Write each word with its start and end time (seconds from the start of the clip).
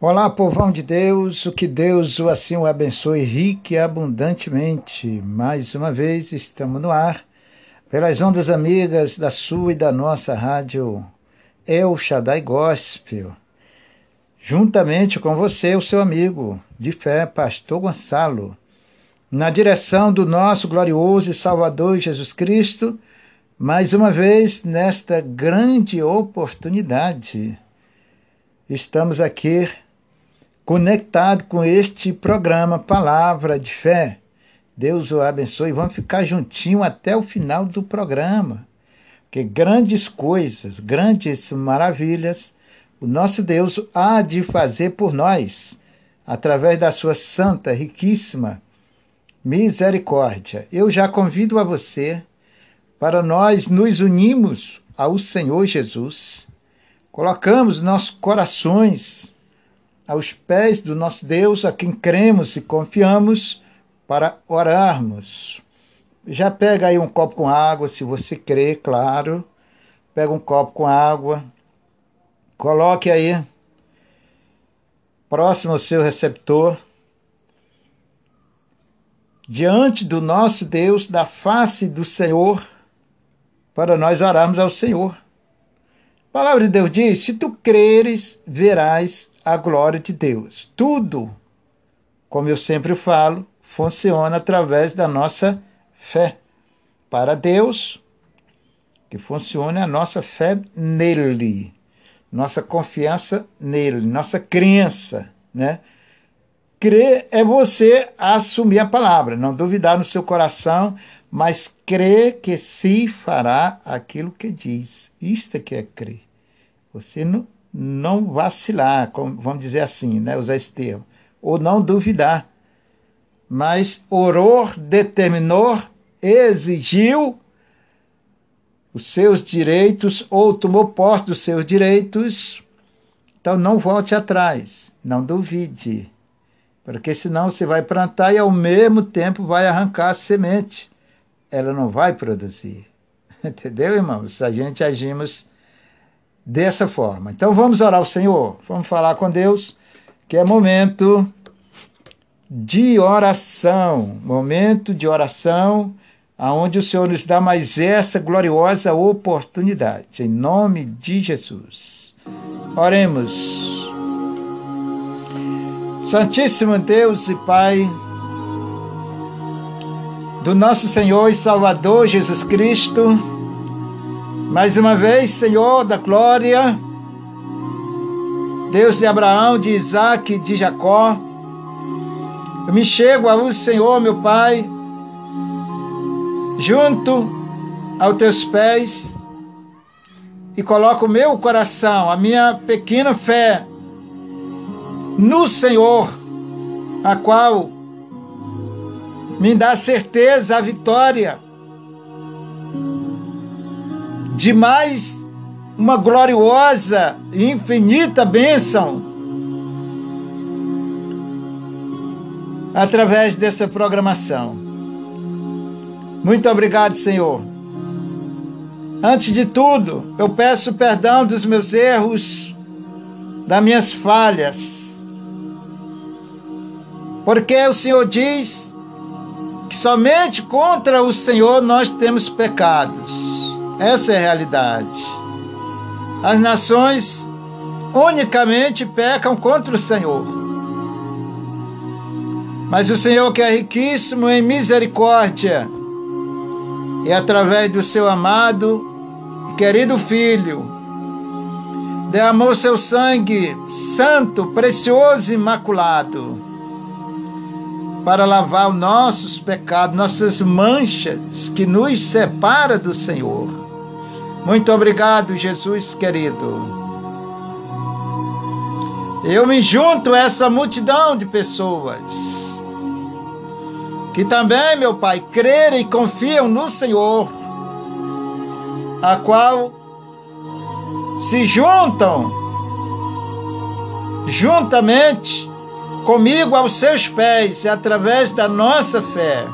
Olá, 0.00 0.30
povão 0.30 0.70
de 0.70 0.80
Deus, 0.80 1.44
o 1.44 1.50
que 1.50 1.66
Deus 1.66 2.20
o 2.20 2.28
assim 2.28 2.56
o 2.56 2.66
abençoe 2.66 3.24
rique 3.24 3.74
e 3.74 3.78
abundantemente. 3.78 5.08
Mais 5.24 5.74
uma 5.74 5.90
vez 5.90 6.30
estamos 6.30 6.80
no 6.80 6.88
ar, 6.88 7.24
pelas 7.90 8.20
ondas 8.20 8.48
amigas 8.48 9.18
da 9.18 9.28
sua 9.28 9.72
e 9.72 9.74
da 9.74 9.90
nossa 9.90 10.34
rádio 10.34 11.04
El 11.66 11.98
Shaddai 11.98 12.40
Gospel. 12.40 13.32
Juntamente 14.38 15.18
com 15.18 15.34
você, 15.34 15.74
o 15.74 15.82
seu 15.82 16.00
amigo 16.00 16.62
de 16.78 16.92
fé, 16.92 17.26
Pastor 17.26 17.80
Gonçalo, 17.80 18.56
na 19.28 19.50
direção 19.50 20.12
do 20.12 20.24
nosso 20.24 20.68
glorioso 20.68 21.32
e 21.32 21.34
Salvador 21.34 21.98
Jesus 21.98 22.32
Cristo, 22.32 22.96
mais 23.58 23.92
uma 23.92 24.12
vez 24.12 24.62
nesta 24.62 25.20
grande 25.20 26.00
oportunidade. 26.00 27.58
Estamos 28.70 29.20
aqui 29.20 29.68
conectado 30.68 31.44
com 31.44 31.64
este 31.64 32.12
programa 32.12 32.78
Palavra 32.78 33.58
de 33.58 33.72
Fé. 33.72 34.18
Deus 34.76 35.10
o 35.10 35.22
abençoe. 35.22 35.72
Vamos 35.72 35.94
ficar 35.94 36.26
juntinho 36.26 36.82
até 36.82 37.16
o 37.16 37.22
final 37.22 37.64
do 37.64 37.82
programa. 37.82 38.68
Porque 39.22 39.42
grandes 39.42 40.08
coisas, 40.08 40.78
grandes 40.78 41.50
maravilhas, 41.52 42.54
o 43.00 43.06
nosso 43.06 43.42
Deus 43.42 43.80
há 43.94 44.20
de 44.20 44.42
fazer 44.42 44.90
por 44.90 45.14
nós, 45.14 45.78
através 46.26 46.78
da 46.78 46.92
sua 46.92 47.14
santa, 47.14 47.72
riquíssima 47.72 48.60
misericórdia. 49.42 50.68
Eu 50.70 50.90
já 50.90 51.08
convido 51.08 51.58
a 51.58 51.64
você 51.64 52.22
para 52.98 53.22
nós 53.22 53.68
nos 53.68 54.00
unirmos 54.00 54.82
ao 54.98 55.16
Senhor 55.18 55.64
Jesus. 55.64 56.46
Colocamos 57.10 57.80
nossos 57.80 58.10
corações 58.10 59.34
aos 60.08 60.32
pés 60.32 60.80
do 60.80 60.94
nosso 60.94 61.26
Deus, 61.26 61.66
a 61.66 61.72
quem 61.72 61.92
cremos 61.92 62.56
e 62.56 62.62
confiamos, 62.62 63.62
para 64.06 64.38
orarmos. 64.48 65.60
Já 66.26 66.50
pega 66.50 66.86
aí 66.86 66.98
um 66.98 67.06
copo 67.06 67.36
com 67.36 67.46
água, 67.46 67.90
se 67.90 68.02
você 68.02 68.34
crê, 68.34 68.74
claro. 68.74 69.44
Pega 70.14 70.32
um 70.32 70.38
copo 70.38 70.72
com 70.72 70.86
água, 70.86 71.44
coloque 72.56 73.10
aí, 73.10 73.40
próximo 75.28 75.74
ao 75.74 75.78
seu 75.78 76.02
receptor, 76.02 76.76
diante 79.46 80.04
do 80.04 80.20
nosso 80.20 80.64
Deus, 80.64 81.06
da 81.06 81.24
face 81.24 81.86
do 81.86 82.04
Senhor, 82.04 82.66
para 83.74 83.96
nós 83.96 84.20
orarmos 84.22 84.58
ao 84.58 84.70
Senhor. 84.70 85.12
A 85.12 86.32
palavra 86.32 86.64
de 86.64 86.70
Deus 86.70 86.90
diz: 86.90 87.20
se 87.20 87.34
tu 87.34 87.52
creres, 87.62 88.40
verás 88.46 89.30
a 89.52 89.56
glória 89.56 89.98
de 89.98 90.12
Deus. 90.12 90.70
Tudo, 90.76 91.34
como 92.28 92.48
eu 92.48 92.56
sempre 92.56 92.94
falo, 92.94 93.46
funciona 93.62 94.36
através 94.36 94.92
da 94.92 95.06
nossa 95.08 95.62
fé. 95.98 96.38
Para 97.10 97.34
Deus, 97.34 98.02
que 99.08 99.18
funcione 99.18 99.78
a 99.78 99.86
nossa 99.86 100.20
fé 100.20 100.60
nele, 100.76 101.72
nossa 102.30 102.62
confiança 102.62 103.48
nele, 103.58 104.00
nossa 104.00 104.38
crença, 104.38 105.32
né? 105.54 105.80
Crer 106.80 107.26
é 107.32 107.42
você 107.42 108.10
assumir 108.16 108.78
a 108.78 108.86
palavra, 108.86 109.36
não 109.36 109.52
duvidar 109.52 109.98
no 109.98 110.04
seu 110.04 110.22
coração, 110.22 110.96
mas 111.28 111.74
crer 111.84 112.40
que 112.40 112.56
se 112.56 113.08
fará 113.08 113.80
aquilo 113.84 114.30
que 114.30 114.52
diz. 114.52 115.10
Isto 115.20 115.56
é 115.56 115.60
que 115.60 115.74
é 115.74 115.82
crer. 115.82 116.20
Você 116.94 117.24
não, 117.24 117.46
não 117.72 118.26
vacilar, 118.32 119.10
como, 119.10 119.40
vamos 119.40 119.60
dizer 119.60 119.80
assim, 119.80 120.20
né, 120.20 120.36
usar 120.36 120.56
esse 120.56 120.70
termo, 120.70 121.04
ou 121.40 121.58
não 121.58 121.80
duvidar. 121.80 122.48
Mas 123.48 124.04
orou, 124.10 124.68
determinou, 124.76 125.80
exigiu 126.20 127.38
os 128.92 129.06
seus 129.06 129.42
direitos 129.42 130.26
ou 130.30 130.54
tomou 130.54 130.88
posse 130.88 131.26
dos 131.26 131.40
seus 131.40 131.64
direitos. 131.64 132.62
Então 133.40 133.56
não 133.56 133.78
volte 133.78 134.14
atrás, 134.14 134.92
não 135.02 135.24
duvide, 135.24 136.10
porque 136.84 137.14
senão 137.14 137.50
você 137.50 137.64
vai 137.64 137.82
plantar 137.82 138.32
e 138.32 138.38
ao 138.38 138.50
mesmo 138.50 139.02
tempo 139.02 139.44
vai 139.44 139.66
arrancar 139.66 140.10
a 140.10 140.14
semente. 140.14 140.90
Ela 141.50 141.72
não 141.72 141.88
vai 141.88 142.12
produzir. 142.12 142.86
Entendeu, 143.42 143.94
irmãos? 143.94 144.34
Se 144.34 144.44
a 144.44 144.50
gente 144.50 144.82
agimos 144.84 145.48
dessa 146.48 146.88
forma. 146.88 147.30
Então 147.30 147.52
vamos 147.52 147.82
orar 147.82 148.00
ao 148.00 148.06
Senhor, 148.06 148.56
vamos 148.66 148.86
falar 148.86 149.16
com 149.16 149.30
Deus, 149.30 149.76
que 150.26 150.34
é 150.34 150.42
momento 150.42 151.30
de 152.50 152.98
oração, 152.98 154.16
momento 154.24 154.94
de 154.94 155.06
oração, 155.06 155.92
aonde 156.38 156.78
o 156.78 156.82
Senhor 156.82 157.06
nos 157.06 157.24
dá 157.24 157.38
mais 157.38 157.76
essa 157.76 158.18
gloriosa 158.18 158.94
oportunidade, 158.94 160.22
em 160.22 160.28
nome 160.28 160.86
de 160.86 161.22
Jesus. 161.22 162.14
Oremos. 162.74 163.86
Santíssimo 166.02 166.78
Deus 166.78 167.28
e 167.28 167.36
Pai, 167.36 167.86
do 170.42 170.54
nosso 170.54 170.88
Senhor 170.88 171.28
e 171.28 171.34
Salvador 171.34 172.06
Jesus 172.06 172.42
Cristo, 172.42 173.37
mais 174.50 174.78
uma 174.78 174.96
vez, 174.96 175.30
Senhor 175.32 175.84
da 175.84 175.98
glória, 175.98 176.78
Deus 178.72 178.98
de 178.98 179.06
Abraão, 179.06 179.58
de 179.58 179.68
Isaac, 179.70 180.38
de 180.38 180.56
Jacó, 180.56 181.18
eu 182.66 182.72
me 182.72 182.84
chego 182.84 183.28
ao 183.28 183.52
Senhor, 183.52 184.00
meu 184.00 184.16
Pai, 184.16 184.68
junto 186.58 187.30
aos 188.00 188.16
teus 188.16 188.42
pés 188.44 189.18
e 190.56 190.62
coloco 190.62 191.04
o 191.04 191.10
meu 191.10 191.36
coração, 191.36 192.10
a 192.10 192.16
minha 192.16 192.58
pequena 192.66 193.14
fé 193.14 193.66
no 195.18 195.46
Senhor, 195.46 196.08
a 197.04 197.16
qual 197.16 197.70
me 199.38 199.54
dá 199.54 199.76
certeza, 199.76 200.56
a 200.56 200.60
vitória 200.60 201.47
de 204.38 204.52
mais 204.52 205.26
uma 205.76 205.96
gloriosa 205.96 207.16
e 207.32 207.50
infinita 207.50 208.24
bênção 208.24 209.02
através 212.72 213.34
dessa 213.34 213.66
programação. 213.66 214.54
Muito 216.22 216.48
obrigado, 216.48 216.94
Senhor. 216.94 217.42
Antes 219.02 219.34
de 219.34 219.44
tudo, 219.44 220.14
eu 220.16 220.28
peço 220.28 220.74
perdão 220.74 221.26
dos 221.26 221.44
meus 221.44 221.72
erros, 221.72 222.54
das 223.44 223.60
minhas 223.60 223.92
falhas. 223.92 225.04
Porque 227.24 227.56
o 227.66 227.74
Senhor 227.74 228.06
diz 228.06 228.72
que 229.68 229.76
somente 229.76 230.42
contra 230.42 231.02
o 231.02 231.12
Senhor 231.12 231.60
nós 231.60 231.90
temos 231.90 232.28
pecados. 232.28 233.27
Essa 233.78 234.12
é 234.12 234.16
a 234.16 234.20
realidade. 234.20 235.04
As 236.22 236.40
nações 236.40 237.28
unicamente 237.94 238.84
pecam 238.84 239.36
contra 239.36 239.74
o 239.74 239.78
Senhor. 239.78 240.26
Mas 242.68 242.90
o 242.90 242.96
Senhor, 242.96 243.32
que 243.32 243.40
é 243.40 243.56
riquíssimo 243.56 244.28
em 244.28 244.42
misericórdia, 244.42 245.68
e 247.04 247.12
através 247.12 247.70
do 247.72 247.82
seu 247.82 248.08
amado 248.08 248.84
e 249.52 249.56
querido 249.56 249.96
Filho, 249.96 250.68
derramou 252.10 252.54
seu 252.54 252.76
sangue 252.76 253.56
santo, 253.96 254.48
precioso 254.48 255.30
e 255.30 255.34
imaculado 255.34 256.42
para 258.04 258.24
lavar 258.24 258.70
os 258.70 258.74
nossos 258.74 259.38
pecados, 259.38 259.96
nossas 259.96 260.40
manchas 260.40 261.48
que 261.48 261.66
nos 261.66 262.00
separa 262.00 262.78
do 262.78 262.92
Senhor. 262.94 263.67
Muito 264.44 264.72
obrigado, 264.72 265.36
Jesus 265.36 265.94
querido. 265.94 266.78
Eu 269.24 269.46
me 269.46 269.60
junto 269.60 270.14
a 270.14 270.18
essa 270.18 270.48
multidão 270.48 271.16
de 271.16 271.26
pessoas 271.26 272.48
que 274.14 274.24
também, 274.24 274.76
meu 274.76 274.94
Pai, 274.94 275.20
crerem 275.20 275.80
e 275.80 275.84
confiam 275.84 276.48
no 276.48 276.68
Senhor, 276.68 277.28
a 279.02 279.16
qual 279.16 279.72
se 281.28 281.44
juntam 281.44 282.32
juntamente 284.26 285.48
comigo 286.04 286.56
aos 286.56 286.72
seus 286.72 287.06
pés, 287.06 287.66
através 287.66 288.30
da 288.30 288.48
nossa 288.48 289.02
fé, 289.02 289.46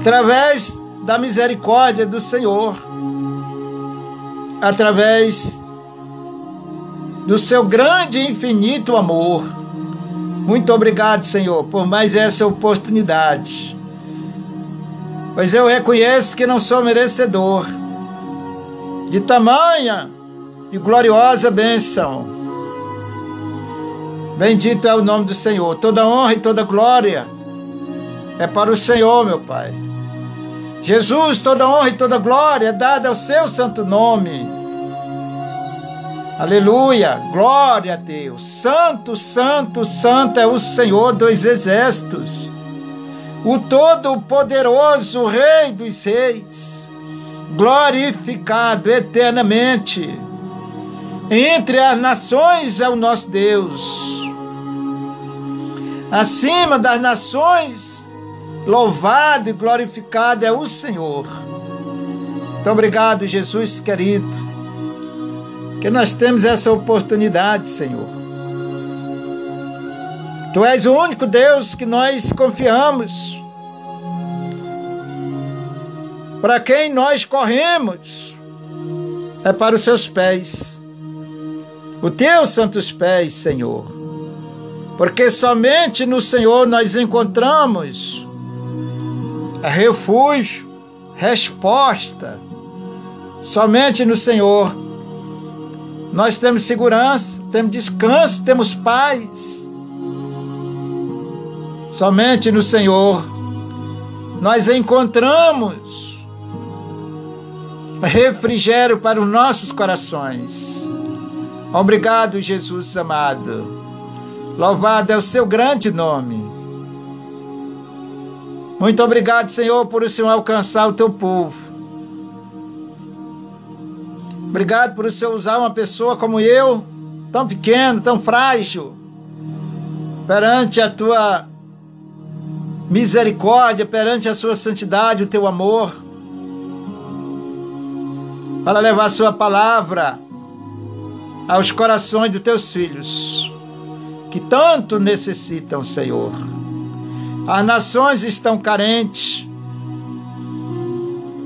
através 0.00 0.74
da 1.02 1.18
misericórdia 1.18 2.06
do 2.06 2.20
Senhor 2.20 2.89
através 4.60 5.60
do 7.26 7.38
seu 7.38 7.64
grande 7.64 8.18
e 8.18 8.30
infinito 8.30 8.96
amor. 8.96 9.44
Muito 9.44 10.72
obrigado, 10.72 11.24
Senhor, 11.24 11.64
por 11.64 11.86
mais 11.86 12.14
essa 12.14 12.46
oportunidade. 12.46 13.76
Pois 15.34 15.54
eu 15.54 15.66
reconheço 15.66 16.36
que 16.36 16.46
não 16.46 16.58
sou 16.58 16.82
merecedor 16.82 17.66
de 19.10 19.20
tamanha 19.20 20.10
e 20.72 20.78
gloriosa 20.78 21.50
bênção. 21.50 22.26
Bendito 24.36 24.88
é 24.88 24.94
o 24.94 25.04
nome 25.04 25.26
do 25.26 25.34
Senhor. 25.34 25.76
Toda 25.76 26.06
honra 26.06 26.34
e 26.34 26.40
toda 26.40 26.62
glória 26.62 27.26
é 28.38 28.46
para 28.46 28.70
o 28.70 28.76
Senhor, 28.76 29.24
meu 29.24 29.38
Pai. 29.38 29.89
Jesus, 30.82 31.42
toda 31.42 31.68
honra 31.68 31.88
e 31.90 31.92
toda 31.92 32.18
glória 32.18 32.68
é 32.68 32.72
dada 32.72 33.08
ao 33.08 33.14
seu 33.14 33.46
santo 33.48 33.84
nome. 33.84 34.48
Aleluia, 36.38 37.20
glória 37.32 37.92
a 37.92 37.96
Deus. 37.96 38.42
Santo, 38.44 39.14
santo, 39.14 39.84
santo 39.84 40.40
é 40.40 40.46
o 40.46 40.58
Senhor 40.58 41.12
dos 41.12 41.44
exércitos, 41.44 42.50
o 43.44 43.58
Todo-Poderoso 43.58 45.26
Rei 45.26 45.72
dos 45.72 46.02
Reis, 46.02 46.88
glorificado 47.54 48.90
eternamente. 48.90 50.18
Entre 51.30 51.78
as 51.78 51.98
nações 52.00 52.80
é 52.80 52.88
o 52.88 52.96
nosso 52.96 53.28
Deus. 53.28 54.22
Acima 56.10 56.78
das 56.78 57.00
nações, 57.00 57.99
louvado 58.66 59.48
e 59.48 59.52
glorificado 59.52 60.44
é 60.44 60.52
o 60.52 60.66
Senhor. 60.66 61.26
Muito 62.54 62.70
obrigado, 62.70 63.26
Jesus 63.26 63.80
querido 63.80 64.40
que 65.80 65.88
nós 65.88 66.12
temos 66.12 66.44
essa 66.44 66.70
oportunidade, 66.70 67.68
Senhor. 67.68 68.06
Tu 70.52 70.64
és 70.64 70.84
o 70.84 70.92
único 70.92 71.26
Deus 71.26 71.74
que 71.74 71.86
nós 71.86 72.32
confiamos, 72.32 73.40
para 76.42 76.60
quem 76.60 76.92
nós 76.92 77.24
corremos, 77.24 78.36
é 79.42 79.52
para 79.52 79.76
os 79.76 79.82
seus 79.82 80.06
pés, 80.06 80.80
os 82.02 82.10
teus 82.10 82.50
santos 82.50 82.92
pés, 82.92 83.32
Senhor, 83.32 83.86
porque 84.98 85.30
somente 85.30 86.04
no 86.04 86.20
Senhor 86.20 86.66
nós 86.66 86.94
encontramos 86.94 88.26
refúgio, 89.68 90.68
resposta, 91.16 92.38
somente 93.42 94.04
no 94.04 94.16
Senhor 94.16 94.74
nós 96.12 96.38
temos 96.38 96.62
segurança, 96.62 97.40
temos 97.52 97.70
descanso, 97.70 98.42
temos 98.42 98.74
paz. 98.74 99.70
Somente 101.90 102.50
no 102.50 102.62
Senhor 102.62 103.24
nós 104.40 104.66
encontramos 104.68 106.18
refrigério 108.02 108.98
para 108.98 109.20
os 109.20 109.28
nossos 109.28 109.70
corações. 109.70 110.88
Obrigado, 111.72 112.40
Jesus 112.40 112.96
amado. 112.96 113.80
Louvado 114.58 115.12
é 115.12 115.16
o 115.16 115.22
seu 115.22 115.46
grande 115.46 115.92
nome. 115.92 116.49
Muito 118.80 119.02
obrigado, 119.02 119.50
Senhor, 119.50 119.84
por 119.88 120.02
o 120.02 120.08
Senhor 120.08 120.30
alcançar 120.30 120.88
o 120.88 120.94
teu 120.94 121.10
povo. 121.10 121.54
Obrigado 124.48 124.96
por 124.96 125.04
o 125.04 125.12
Senhor 125.12 125.34
usar 125.34 125.58
uma 125.58 125.68
pessoa 125.68 126.16
como 126.16 126.40
eu, 126.40 126.82
tão 127.30 127.46
pequeno, 127.46 128.00
tão 128.00 128.18
frágil, 128.22 128.94
perante 130.26 130.80
a 130.80 130.88
tua 130.88 131.46
misericórdia, 132.88 133.84
perante 133.84 134.30
a 134.30 134.34
sua 134.34 134.56
santidade, 134.56 135.24
o 135.24 135.26
teu 135.26 135.46
amor, 135.46 135.94
para 138.64 138.80
levar 138.80 139.04
a 139.04 139.10
sua 139.10 139.30
palavra 139.30 140.18
aos 141.46 141.70
corações 141.70 142.32
dos 142.32 142.40
teus 142.40 142.72
filhos, 142.72 143.52
que 144.30 144.40
tanto 144.40 144.98
necessitam, 144.98 145.84
Senhor. 145.84 146.59
As 147.46 147.64
nações 147.64 148.22
estão 148.22 148.58
carentes, 148.58 149.46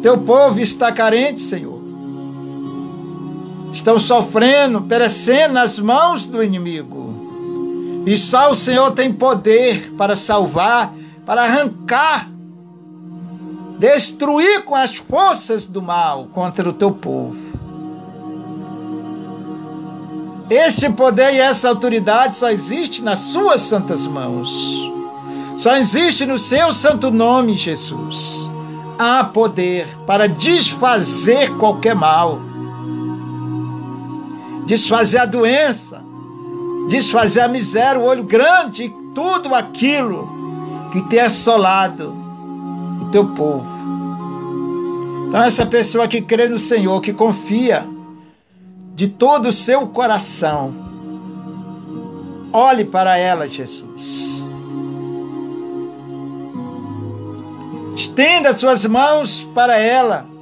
teu 0.02 0.18
povo 0.18 0.60
está 0.60 0.92
carente, 0.92 1.40
Senhor 1.40 1.74
estão 3.74 3.98
sofrendo, 3.98 4.82
perecendo 4.82 5.54
nas 5.54 5.78
mãos 5.78 6.24
do 6.24 6.42
inimigo. 6.42 8.02
E 8.06 8.16
só 8.16 8.50
o 8.50 8.54
Senhor 8.54 8.92
tem 8.92 9.12
poder 9.12 9.92
para 9.96 10.14
salvar, 10.14 10.94
para 11.26 11.44
arrancar, 11.44 12.30
destruir 13.78 14.64
com 14.64 14.74
as 14.74 14.94
forças 14.96 15.64
do 15.64 15.82
mal 15.82 16.28
contra 16.32 16.68
o 16.68 16.72
teu 16.72 16.92
povo. 16.92 17.54
Esse 20.48 20.90
poder 20.90 21.34
e 21.34 21.40
essa 21.40 21.70
autoridade 21.70 22.36
só 22.36 22.50
existe 22.50 23.02
nas 23.02 23.18
suas 23.18 23.62
santas 23.62 24.06
mãos. 24.06 24.52
Só 25.56 25.76
existe 25.76 26.26
no 26.26 26.38
seu 26.38 26.72
santo 26.72 27.10
nome, 27.10 27.54
Jesus. 27.54 28.50
Há 28.98 29.24
poder 29.24 29.86
para 30.06 30.28
desfazer 30.28 31.56
qualquer 31.56 31.94
mal 31.94 32.40
desfazer 34.64 35.18
a 35.18 35.26
doença, 35.26 36.02
desfazer 36.88 37.40
a 37.40 37.48
miséria, 37.48 38.00
o 38.00 38.04
olho 38.04 38.24
grande 38.24 38.92
tudo 39.14 39.54
aquilo 39.54 40.28
que 40.90 41.02
tem 41.02 41.20
assolado 41.20 42.14
o 43.02 43.04
teu 43.10 43.28
povo. 43.28 43.66
Então, 45.28 45.42
essa 45.42 45.66
pessoa 45.66 46.08
que 46.08 46.20
crê 46.20 46.48
no 46.48 46.58
Senhor, 46.58 47.00
que 47.00 47.12
confia 47.12 47.86
de 48.94 49.08
todo 49.08 49.48
o 49.48 49.52
seu 49.52 49.86
coração, 49.88 50.74
olhe 52.52 52.84
para 52.84 53.16
ela, 53.16 53.48
Jesus. 53.48 54.48
Estenda 57.94 58.56
suas 58.56 58.84
mãos 58.84 59.42
para 59.54 59.78
ela 59.78 60.34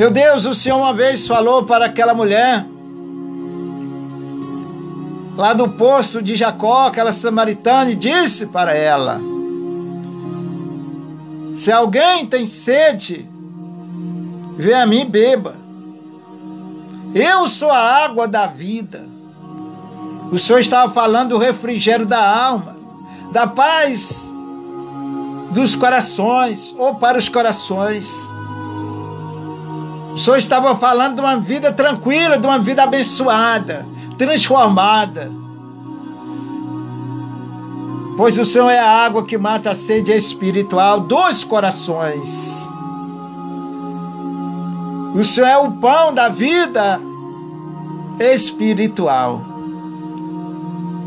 Meu 0.00 0.10
Deus, 0.10 0.46
o 0.46 0.54
Senhor 0.54 0.78
uma 0.78 0.94
vez 0.94 1.26
falou 1.26 1.64
para 1.64 1.84
aquela 1.84 2.14
mulher, 2.14 2.66
lá 5.36 5.52
do 5.52 5.68
poço 5.68 6.22
de 6.22 6.36
Jacó, 6.36 6.86
aquela 6.86 7.12
samaritana, 7.12 7.90
e 7.90 7.96
disse 7.96 8.46
para 8.46 8.74
ela: 8.74 9.20
Se 11.52 11.70
alguém 11.70 12.24
tem 12.24 12.46
sede, 12.46 13.28
vem 14.56 14.72
a 14.72 14.86
mim 14.86 15.02
e 15.02 15.04
beba. 15.04 15.54
Eu 17.14 17.46
sou 17.46 17.70
a 17.70 18.02
água 18.02 18.26
da 18.26 18.46
vida. 18.46 19.06
O 20.32 20.38
Senhor 20.38 20.60
estava 20.60 20.92
falando 20.92 21.30
do 21.30 21.38
refrigério 21.38 22.06
da 22.06 22.44
alma, 22.44 22.76
da 23.32 23.46
paz 23.46 24.32
dos 25.50 25.74
corações, 25.74 26.72
ou 26.78 26.94
para 26.94 27.18
os 27.18 27.28
corações. 27.28 28.30
O 30.12 30.16
Senhor 30.16 30.36
estava 30.36 30.76
falando 30.76 31.16
de 31.16 31.20
uma 31.20 31.36
vida 31.36 31.72
tranquila, 31.72 32.38
de 32.38 32.46
uma 32.46 32.58
vida 32.58 32.84
abençoada, 32.84 33.84
transformada. 34.16 35.32
Pois 38.16 38.38
o 38.38 38.44
Senhor 38.44 38.68
é 38.68 38.78
a 38.78 39.04
água 39.04 39.24
que 39.24 39.36
mata 39.36 39.70
a 39.70 39.74
sede 39.74 40.12
espiritual 40.12 41.00
dos 41.00 41.42
corações. 41.42 42.68
O 45.14 45.24
Senhor 45.24 45.46
é 45.46 45.58
o 45.58 45.72
pão 45.72 46.14
da 46.14 46.28
vida 46.28 47.00
espiritual. 48.20 49.49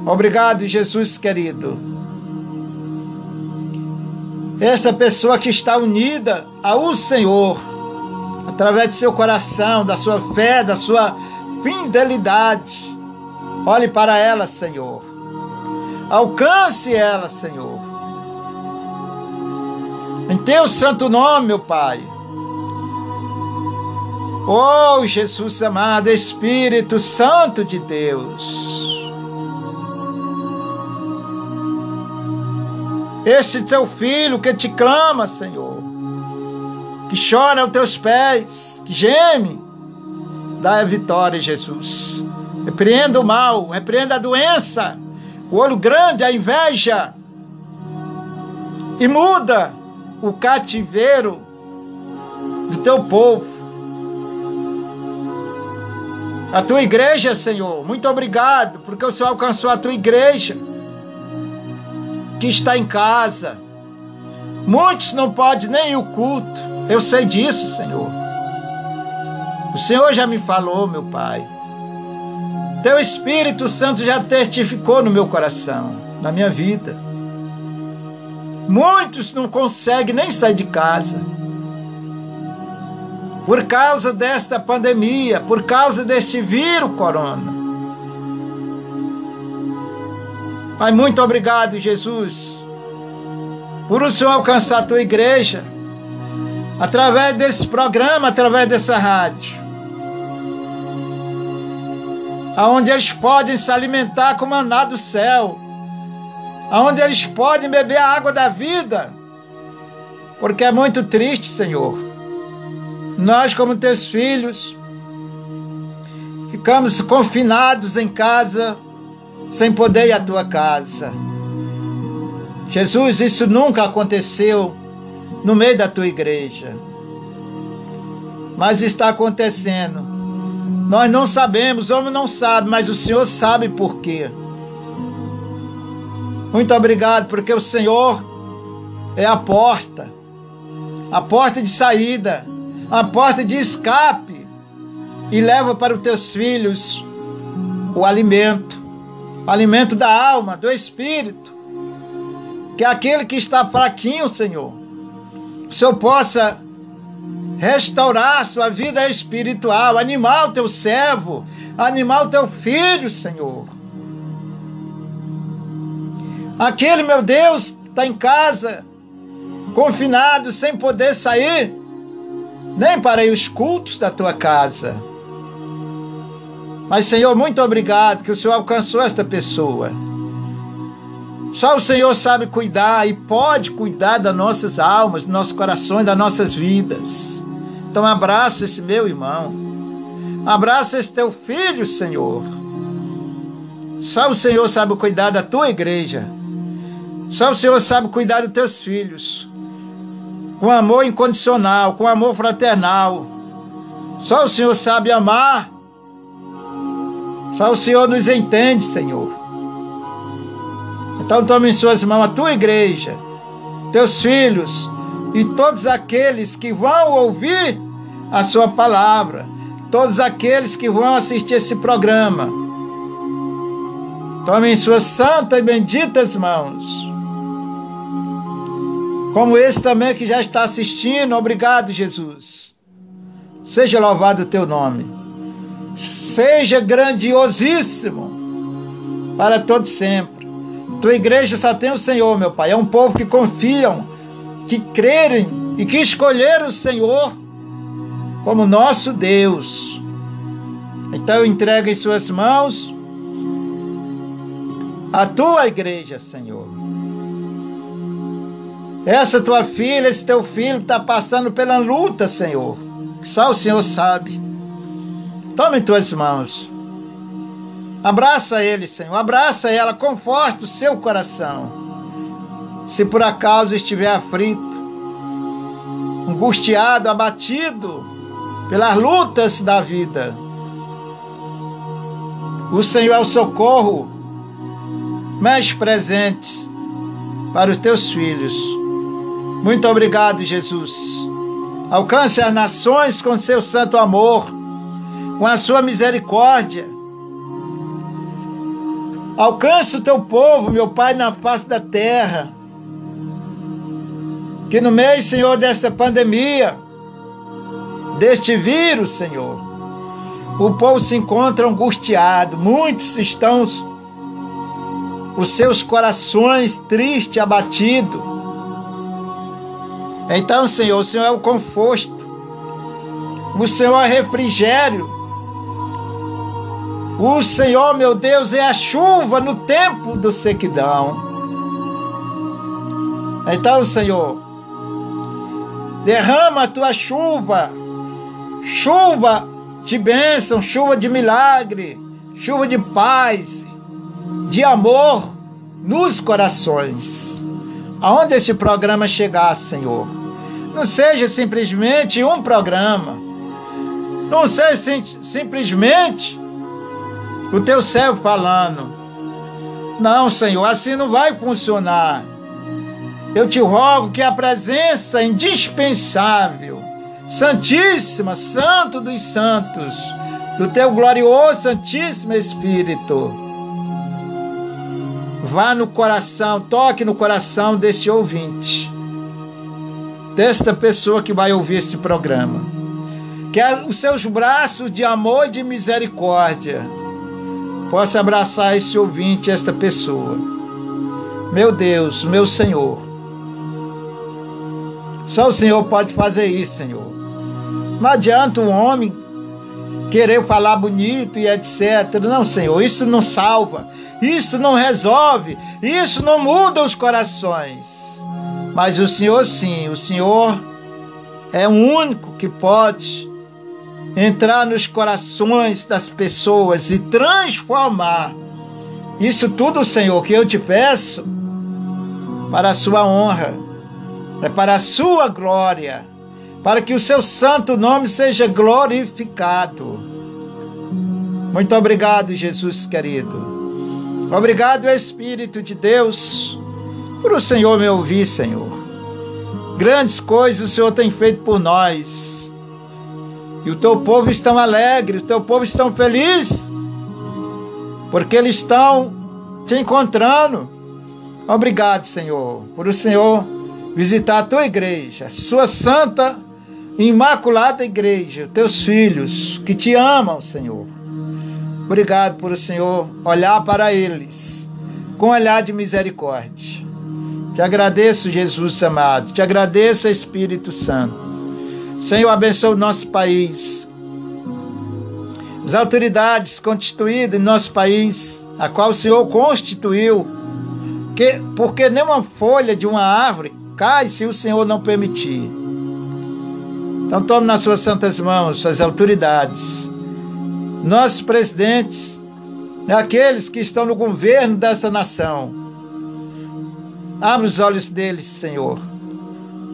Obrigado, 0.06 0.68
Jesus 0.68 1.18
querido. 1.18 1.78
Esta 4.60 4.94
pessoa 4.94 5.38
que 5.38 5.50
está 5.50 5.78
unida 5.78 6.46
ao 6.62 6.94
Senhor 6.94 7.58
através 8.48 8.90
de 8.90 8.96
seu 8.96 9.14
coração, 9.14 9.86
da 9.86 9.96
sua 9.96 10.34
fé, 10.34 10.64
da 10.64 10.76
sua 10.76 11.16
fidelidade. 11.64 12.94
Olhe 13.66 13.88
para 13.88 14.18
ela, 14.18 14.46
Senhor. 14.46 15.04
Alcance 16.10 16.94
ela, 16.94 17.30
Senhor. 17.30 17.80
Em 20.30 20.38
teu 20.38 20.68
santo 20.68 21.10
nome, 21.10 21.48
meu 21.48 21.60
Pai. 21.60 22.04
Oh, 24.46 25.06
Jesus 25.06 25.62
amado, 25.62 26.10
Espírito 26.10 27.00
Santo 27.00 27.64
de 27.64 27.80
Deus. 27.80 29.03
Esse 33.26 33.64
teu 33.64 33.86
filho 33.88 34.40
que 34.40 34.54
te 34.54 34.70
clama, 34.70 35.28
Senhor 35.28 35.94
que 37.14 37.30
chora 37.30 37.62
aos 37.62 37.72
teus 37.72 37.96
pés, 37.96 38.82
que 38.84 38.92
geme, 38.92 39.62
dá 40.64 40.80
a 40.80 40.84
vitória, 40.84 41.40
Jesus. 41.40 42.26
Repreenda 42.66 43.20
o 43.20 43.24
mal, 43.24 43.68
repreenda 43.68 44.16
a 44.16 44.18
doença, 44.18 44.98
o 45.52 45.58
olho 45.58 45.78
grande, 45.78 46.24
a 46.24 46.32
inveja, 46.32 47.14
e 49.00 49.08
muda 49.08 49.72
o 50.24 50.34
cativeiro 50.34 51.40
do 52.72 52.80
teu 52.80 53.04
povo. 53.04 53.46
A 56.52 56.64
tua 56.64 56.82
igreja, 56.82 57.36
Senhor, 57.36 57.86
muito 57.86 58.10
obrigado, 58.10 58.80
porque 58.80 59.06
o 59.06 59.12
Senhor 59.12 59.30
alcançou 59.30 59.70
a 59.70 59.78
tua 59.78 59.94
igreja 59.94 60.58
que 62.44 62.50
está 62.50 62.78
em 62.78 62.84
casa. 62.84 63.58
Muitos 64.68 65.14
não 65.14 65.32
podem 65.32 65.70
nem 65.70 65.92
ir 65.92 65.94
ao 65.94 66.04
culto. 66.08 66.60
Eu 66.90 67.00
sei 67.00 67.24
disso, 67.24 67.74
Senhor. 67.78 68.12
O 69.74 69.78
Senhor 69.78 70.14
já 70.14 70.28
me 70.28 70.38
falou, 70.40 70.86
meu 70.86 71.04
Pai. 71.04 71.42
Teu 72.84 73.00
Espírito 73.00 73.70
Santo 73.70 74.04
já 74.04 74.22
testificou 74.22 75.02
no 75.02 75.10
meu 75.10 75.26
coração, 75.26 75.96
na 76.22 76.34
minha 76.34 76.50
vida. 76.50 76.98
Muitos 78.68 79.34
não 79.34 79.48
conseguem 79.48 80.14
nem 80.14 80.30
sair 80.30 80.54
de 80.54 80.66
casa. 80.66 81.22
Por 83.46 83.64
causa 83.64 84.12
desta 84.12 84.60
pandemia, 84.60 85.40
por 85.40 85.64
causa 85.64 86.04
deste 86.04 86.42
vírus 86.42 86.94
corona. 86.98 87.63
Mas 90.80 90.94
muito 90.94 91.22
obrigado, 91.22 91.80
Jesus, 91.80 92.64
por 93.88 94.04
o 94.04 94.12
Senhor 94.12 94.32
alcançar 94.32 94.80
a 94.80 94.84
tua 94.84 95.02
igreja, 95.02 95.64
através 96.80 97.36
desse 97.36 97.68
programa, 97.68 98.30
através 98.30 98.68
dessa 98.68 98.98
rádio. 98.98 99.62
Aonde 102.56 102.92
eles 102.92 103.12
podem 103.12 103.58
se 103.58 103.72
alimentar 103.72 104.36
com 104.36 104.46
o 104.46 104.50
maná 104.50 104.86
do 104.86 104.98
céu 104.98 105.64
aonde 106.74 107.02
eles 107.02 107.24
podem 107.24 107.70
beber 107.70 107.98
a 107.98 108.08
água 108.08 108.34
da 108.34 108.50
vida. 108.50 109.14
Porque 110.40 110.64
é 110.64 110.72
muito 110.72 111.04
triste, 111.04 111.46
Senhor. 111.46 111.96
Nós, 113.16 113.54
como 113.54 113.76
teus 113.76 114.08
filhos, 114.08 114.76
ficamos 116.50 117.00
confinados 117.00 117.96
em 117.96 118.08
casa, 118.08 118.76
sem 119.54 119.72
poder 119.72 120.08
ir 120.08 120.12
à 120.12 120.20
tua 120.20 120.44
casa. 120.44 121.14
Jesus, 122.70 123.20
isso 123.20 123.46
nunca 123.46 123.84
aconteceu 123.84 124.76
no 125.44 125.56
meio 125.56 125.78
da 125.78 125.88
tua 125.88 126.08
igreja. 126.08 126.76
Mas 128.58 128.82
está 128.82 129.10
acontecendo. 129.10 130.02
Nós 130.90 131.10
não 131.10 131.28
sabemos, 131.28 131.90
o 131.90 131.98
homem 131.98 132.12
não 132.12 132.28
sabe, 132.28 132.68
mas 132.68 132.90
o 132.90 132.96
Senhor 132.96 133.26
sabe 133.26 133.70
por 133.70 133.98
quê. 133.98 134.30
Muito 136.52 136.74
obrigado, 136.74 137.28
porque 137.28 137.54
o 137.54 137.62
Senhor 137.62 138.24
é 139.16 139.26
a 139.26 139.38
porta, 139.38 140.12
a 141.12 141.22
porta 141.22 141.62
de 141.62 141.70
saída, 141.70 142.46
a 142.90 143.04
porta 143.04 143.46
de 143.46 143.56
escape, 143.56 144.48
e 145.32 145.42
leva 145.42 145.74
para 145.76 145.94
os 145.94 146.02
teus 146.02 146.34
filhos 146.34 147.04
o 147.96 148.04
alimento, 148.04 148.83
alimento 149.46 149.96
da 149.96 150.10
alma, 150.10 150.58
do 150.58 150.72
espírito, 150.72 151.54
que 152.78 152.84
aquele 152.84 153.26
que 153.26 153.36
está 153.36 153.66
fraquinho, 153.66 154.28
Senhor, 154.30 154.74
o 155.70 155.74
Senhor 155.74 155.96
possa 155.96 156.58
restaurar 157.58 158.46
sua 158.46 158.70
vida 158.70 159.08
espiritual, 159.10 159.98
animar 159.98 160.50
o 160.50 160.52
teu 160.52 160.68
servo, 160.68 161.46
animar 161.78 162.26
o 162.26 162.30
teu 162.30 162.48
filho, 162.48 163.10
Senhor 163.10 163.74
Aquele, 166.58 167.02
meu 167.04 167.22
Deus, 167.22 167.76
está 167.86 168.06
em 168.06 168.14
casa, 168.14 168.86
confinado, 169.74 170.52
sem 170.52 170.78
poder 170.78 171.16
sair, 171.16 171.74
nem 172.78 173.00
para 173.02 173.26
ir 173.26 173.32
os 173.32 173.48
cultos 173.48 173.98
da 173.98 174.12
tua 174.12 174.34
casa. 174.34 174.96
Mas, 176.94 177.08
Senhor, 177.08 177.36
muito 177.36 177.60
obrigado 177.60 178.24
que 178.24 178.30
o 178.30 178.36
Senhor 178.36 178.54
alcançou 178.54 179.02
esta 179.02 179.24
pessoa. 179.24 179.92
Só 181.52 181.76
o 181.76 181.80
Senhor 181.80 182.14
sabe 182.14 182.46
cuidar 182.46 183.08
e 183.08 183.16
pode 183.16 183.72
cuidar 183.72 184.20
das 184.20 184.36
nossas 184.36 184.78
almas, 184.78 185.24
dos 185.24 185.34
nossos 185.34 185.54
corações, 185.54 186.06
das 186.06 186.16
nossas 186.16 186.54
vidas. 186.54 187.44
Então, 187.90 188.06
abraça 188.06 188.66
esse 188.66 188.80
meu 188.80 189.08
irmão. 189.08 189.52
Abraça 190.46 191.00
esse 191.00 191.12
teu 191.12 191.32
filho, 191.32 191.84
Senhor. 191.88 192.44
Só 194.00 194.30
o 194.30 194.36
Senhor 194.36 194.70
sabe 194.70 194.96
cuidar 194.96 195.32
da 195.32 195.42
tua 195.42 195.72
igreja. 195.72 196.28
Só 197.32 197.50
o 197.50 197.56
Senhor 197.56 197.82
sabe 197.82 198.10
cuidar 198.10 198.42
dos 198.42 198.52
teus 198.52 198.84
filhos. 198.84 199.50
Com 200.60 200.70
amor 200.70 201.04
incondicional, 201.08 201.96
com 201.96 202.08
amor 202.08 202.36
fraternal. 202.36 203.26
Só 204.20 204.44
o 204.44 204.48
Senhor 204.48 204.76
sabe 204.76 205.12
amar. 205.12 205.74
Só 207.58 207.72
o 207.72 207.76
Senhor 207.76 208.08
nos 208.08 208.28
entende, 208.28 208.84
Senhor. 208.84 209.32
Então 211.22 211.46
tome 211.46 211.70
em 211.70 211.74
suas 211.74 212.04
mãos 212.04 212.26
a 212.26 212.28
tua 212.28 212.54
igreja, 212.54 213.16
teus 213.92 214.22
filhos 214.22 214.90
e 215.34 215.46
todos 215.46 215.86
aqueles 215.86 216.56
que 216.56 216.74
vão 216.74 217.14
ouvir 217.14 217.80
a 218.32 218.44
sua 218.44 218.68
palavra, 218.68 219.48
todos 219.92 220.20
aqueles 220.20 220.76
que 220.76 220.90
vão 220.90 221.16
assistir 221.16 221.56
esse 221.56 221.76
programa. 221.78 222.50
Tome 224.46 224.74
em 224.74 224.76
suas 224.76 225.04
santas 225.04 225.60
e 225.60 225.62
benditas 225.62 226.36
mãos 226.36 227.14
como 229.34 229.58
esse 229.58 229.82
também 229.82 230.14
que 230.14 230.28
já 230.28 230.40
está 230.40 230.62
assistindo. 230.62 231.36
Obrigado, 231.36 231.92
Jesus. 231.92 232.76
Seja 233.66 234.00
louvado 234.00 234.44
o 234.44 234.46
teu 234.46 234.68
nome. 234.68 235.23
Seja 235.96 236.80
grandiosíssimo 236.80 238.34
para 239.38 239.60
todo 239.60 239.86
sempre. 239.88 240.48
Tua 241.02 241.14
igreja 241.14 241.58
só 241.58 241.74
tem 241.74 241.92
o 241.92 241.98
Senhor, 241.98 242.38
meu 242.40 242.52
Pai. 242.52 242.72
É 242.72 242.76
um 242.76 242.86
povo 242.86 243.18
que 243.18 243.26
confiam, 243.26 244.08
que 244.68 244.80
crerem 244.80 245.48
e 245.78 245.86
que 245.86 245.98
escolheram 245.98 246.68
o 246.68 246.72
Senhor 246.72 247.34
como 248.44 248.66
nosso 248.66 249.14
Deus. 249.14 250.02
Então 251.14 251.36
eu 251.36 251.46
entrego 251.46 251.90
em 251.90 251.96
suas 251.96 252.30
mãos 252.30 252.94
a 255.12 255.26
tua 255.26 255.68
igreja, 255.68 256.18
Senhor. 256.18 256.68
Essa 259.06 259.42
tua 259.42 259.64
filha, 259.64 260.08
esse 260.08 260.26
teu 260.26 260.44
filho 260.44 260.80
está 260.80 261.00
passando 261.00 261.52
pela 261.52 261.78
luta, 261.78 262.28
Senhor. 262.28 262.78
Só 263.24 263.52
o 263.52 263.54
Senhor 263.54 263.82
sabe. 263.84 264.42
Toma 265.56 265.78
em 265.78 265.82
tuas 265.82 266.12
mãos. 266.14 266.70
Abraça 268.04 268.64
ele, 268.64 268.88
Senhor. 268.88 269.16
Abraça 269.16 269.70
ela, 269.70 269.94
conforta 269.94 270.66
o 270.66 270.68
seu 270.68 270.98
coração. 270.98 271.72
Se 272.88 273.06
por 273.06 273.24
acaso 273.24 273.76
estiver 273.76 274.14
aflito, 274.14 274.62
angustiado, 276.28 277.08
abatido 277.08 278.06
pelas 278.70 278.96
lutas 278.98 279.62
da 279.62 279.80
vida, 279.80 280.36
o 282.74 282.82
Senhor 282.82 283.14
é 283.14 283.20
o 283.20 283.24
socorro 283.24 284.12
mais 285.40 285.72
presente 285.72 286.70
para 287.54 287.70
os 287.70 287.78
teus 287.78 288.10
filhos. 288.10 288.54
Muito 289.64 289.88
obrigado, 289.88 290.44
Jesus. 290.44 290.94
Alcance 291.90 292.42
as 292.42 292.54
nações 292.54 293.22
com 293.22 293.38
seu 293.38 293.62
santo 293.62 293.98
amor, 293.98 294.63
com 295.44 295.48
a 295.48 295.58
sua 295.58 295.82
misericórdia. 295.82 296.88
Alcance 299.36 299.98
o 299.98 300.02
teu 300.02 300.22
povo, 300.22 300.72
meu 300.72 300.88
Pai, 300.88 301.14
na 301.14 301.34
face 301.34 301.68
da 301.68 301.82
terra. 301.82 302.54
Que 304.70 304.80
no 304.80 304.90
meio, 304.90 305.22
Senhor, 305.22 305.58
desta 305.58 305.92
pandemia, 305.92 306.78
deste 308.20 308.56
vírus, 308.56 309.12
Senhor, 309.12 309.62
o 310.62 310.76
povo 310.76 311.02
se 311.02 311.18
encontra 311.18 311.68
angustiado. 311.68 312.56
Muitos 312.56 313.18
estão 313.18 313.68
os 315.36 315.50
seus 315.50 315.84
corações 315.84 316.78
tristes, 316.78 317.44
abatidos 317.44 318.22
então, 320.30 320.70
Senhor, 320.70 321.00
o 321.00 321.04
Senhor 321.04 321.26
é 321.26 321.32
o 321.32 321.40
conforto, 321.40 322.26
o 323.60 323.68
Senhor 323.68 324.00
é 324.00 324.08
refrigério, 324.08 325.13
o 327.20 327.42
Senhor, 327.42 327.96
meu 327.96 328.16
Deus, 328.16 328.54
é 328.54 328.62
a 328.62 328.74
chuva 328.74 329.40
no 329.40 329.56
tempo 329.66 330.18
do 330.18 330.32
sequidão. 330.32 331.32
Então, 333.52 333.84
Senhor, 333.84 334.44
Derrama 336.04 336.64
a 336.64 336.68
tua 336.68 336.92
chuva, 336.92 337.72
chuva 338.62 339.48
de 339.86 339.98
bênção, 339.98 340.62
chuva 340.62 340.98
de 340.98 341.08
milagre, 341.08 341.98
chuva 342.36 342.68
de 342.68 342.78
paz, 342.78 343.66
de 344.50 344.66
amor 344.66 345.30
nos 345.82 346.20
corações. 346.20 347.42
Aonde 348.02 348.34
esse 348.34 348.54
programa 348.54 349.08
chegar, 349.08 349.56
Senhor, 349.56 350.06
não 350.76 350.86
seja 350.86 351.26
simplesmente 351.30 352.22
um 352.22 352.42
programa, 352.42 353.18
não 354.30 354.46
seja 354.46 354.76
sim, 354.76 355.06
simplesmente 355.22 356.38
o 357.54 357.62
teu 357.62 357.84
servo 357.84 358.20
falando. 358.22 358.92
Não, 360.00 360.28
Senhor, 360.28 360.66
assim 360.66 360.96
não 360.96 361.12
vai 361.12 361.36
funcionar. 361.36 362.24
Eu 363.36 363.48
te 363.48 363.60
rogo 363.60 364.12
que 364.12 364.24
a 364.24 364.32
presença 364.32 365.24
indispensável, 365.24 366.84
Santíssima, 367.28 368.36
Santo 368.36 369.00
dos 369.00 369.22
Santos, 369.22 369.96
do 370.58 370.68
teu 370.70 370.92
glorioso 370.92 371.62
Santíssimo 371.62 372.34
Espírito, 372.34 373.32
vá 375.44 375.76
no 375.76 375.86
coração, 375.86 376.60
toque 376.60 377.06
no 377.06 377.14
coração 377.14 377.76
desse 377.76 378.10
ouvinte, 378.10 378.92
desta 380.36 380.74
pessoa 380.74 381.22
que 381.22 381.34
vai 381.34 381.54
ouvir 381.54 381.76
esse 381.76 381.98
programa. 381.98 382.74
Que 383.52 383.62
os 383.88 383.98
seus 383.98 384.26
braços 384.26 384.92
de 384.92 385.04
amor 385.04 385.46
e 385.46 385.52
de 385.52 385.64
misericórdia 385.64 387.03
possa 387.94 388.20
abraçar 388.20 388.76
esse 388.76 388.98
ouvinte, 388.98 389.52
esta 389.52 389.72
pessoa. 389.72 390.36
Meu 391.52 391.72
Deus, 391.72 392.24
meu 392.24 392.44
Senhor, 392.44 392.98
só 395.28 395.50
o 395.50 395.54
Senhor 395.54 395.84
pode 395.84 396.12
fazer 396.16 396.48
isso, 396.48 396.78
Senhor. 396.78 397.06
Não 398.02 398.10
adianta 398.10 398.60
um 398.62 398.72
homem 398.72 399.14
querer 400.10 400.44
falar 400.48 400.78
bonito 400.78 401.38
e 401.38 401.48
etc. 401.48 402.20
Não, 402.20 402.44
Senhor, 402.44 402.82
isso 402.82 403.06
não 403.06 403.22
salva, 403.22 403.88
isso 404.24 404.58
não 404.58 404.74
resolve, 404.74 405.56
isso 405.80 406.26
não 406.26 406.40
muda 406.40 406.84
os 406.84 406.96
corações. 406.96 408.20
Mas 408.74 408.98
o 408.98 409.08
Senhor 409.08 409.46
sim, 409.46 409.88
o 409.90 409.96
Senhor 409.96 410.60
é 411.52 411.68
o 411.68 411.72
único 411.72 412.32
que 412.40 412.50
pode 412.50 413.32
entrar 414.16 414.66
nos 414.66 414.88
corações 414.88 415.86
das 415.86 416.10
pessoas 416.10 416.92
e 416.92 417.00
transformar. 417.00 418.34
Isso 419.20 419.50
tudo, 419.50 419.84
Senhor, 419.84 420.24
que 420.24 420.34
eu 420.34 420.46
te 420.46 420.60
peço 420.60 421.24
para 422.52 422.70
a 422.70 422.76
sua 422.76 423.06
honra 423.06 423.54
é 424.44 424.50
para 424.50 424.76
a 424.76 424.80
sua 424.80 425.30
glória, 425.30 426.06
para 426.62 426.82
que 426.82 426.94
o 426.94 427.00
seu 427.00 427.22
santo 427.22 427.78
nome 427.78 428.10
seja 428.10 428.46
glorificado. 428.46 430.00
Muito 431.54 431.74
obrigado, 431.76 432.36
Jesus 432.36 432.86
querido. 432.86 434.28
Obrigado, 434.30 434.90
Espírito 434.90 435.62
de 435.62 435.74
Deus, 435.74 436.58
por 437.22 437.32
o 437.32 437.40
Senhor 437.40 437.80
me 437.80 437.88
ouvir, 437.88 438.26
Senhor. 438.26 438.68
Grandes 439.78 440.20
coisas 440.20 440.70
o 440.70 440.74
Senhor 440.74 440.92
tem 440.92 441.10
feito 441.10 441.42
por 441.44 441.58
nós. 441.58 442.52
E 443.66 443.72
o 443.72 443.76
teu 443.76 444.02
povo 444.02 444.30
está 444.30 444.52
alegre, 444.52 445.20
o 445.20 445.22
teu 445.22 445.42
povo 445.42 445.64
está 445.64 445.90
feliz, 445.92 446.72
porque 448.12 448.36
eles 448.36 448.56
estão 448.56 449.14
te 449.66 449.76
encontrando. 449.76 450.70
Obrigado, 451.48 452.06
Senhor, 452.06 452.64
por 452.76 452.88
o 452.88 452.94
Senhor 452.94 453.46
visitar 453.96 454.40
a 454.40 454.44
tua 454.44 454.66
igreja, 454.66 455.30
sua 455.30 455.68
santa 455.68 456.38
imaculada 456.98 457.84
igreja, 457.84 458.50
teus 458.54 458.84
filhos 458.84 459.62
que 459.66 459.74
te 459.74 459.94
amam, 459.94 460.40
Senhor. 460.42 460.86
Obrigado 461.86 462.38
por 462.38 462.52
o 462.52 462.58
Senhor 462.58 463.10
olhar 463.24 463.64
para 463.64 463.94
eles 463.94 464.70
com 465.18 465.30
olhar 465.30 465.62
de 465.62 465.72
misericórdia. 465.72 466.84
Te 467.54 467.62
agradeço, 467.62 468.32
Jesus 468.32 468.82
amado. 468.82 469.32
Te 469.32 469.42
agradeço, 469.42 470.08
Espírito 470.08 470.72
Santo. 470.72 471.33
Senhor, 472.04 472.30
abençoe 472.30 472.74
o 472.74 472.78
nosso 472.78 473.08
país. 473.08 473.88
As 475.66 475.74
autoridades 475.74 476.60
constituídas 476.60 477.40
em 477.40 477.44
nosso 477.44 477.72
país, 477.72 478.46
a 478.60 478.68
qual 478.68 478.90
o 478.90 478.94
Senhor 478.94 479.26
constituiu, 479.28 480.28
que, 481.16 481.42
porque 481.56 481.90
nenhuma 481.90 482.22
folha 482.38 482.76
de 482.76 482.86
uma 482.86 483.02
árvore 483.02 483.54
cai 483.78 484.10
se 484.10 484.26
o 484.26 484.34
Senhor 484.34 484.66
não 484.66 484.82
permitir. 484.82 485.50
Então 487.08 487.24
tome 487.24 487.48
nas 487.48 487.62
suas 487.62 487.80
santas 487.80 488.20
mãos 488.20 488.66
as 488.66 488.82
autoridades, 488.82 489.90
nossos 490.84 491.22
presidentes, 491.22 492.22
aqueles 492.90 493.48
que 493.48 493.62
estão 493.62 493.86
no 493.86 493.96
governo 493.96 494.58
dessa 494.58 494.92
nação. 494.92 495.54
Abra 497.22 497.48
os 497.48 497.62
olhos 497.62 497.88
deles, 497.88 498.26
Senhor. 498.26 498.93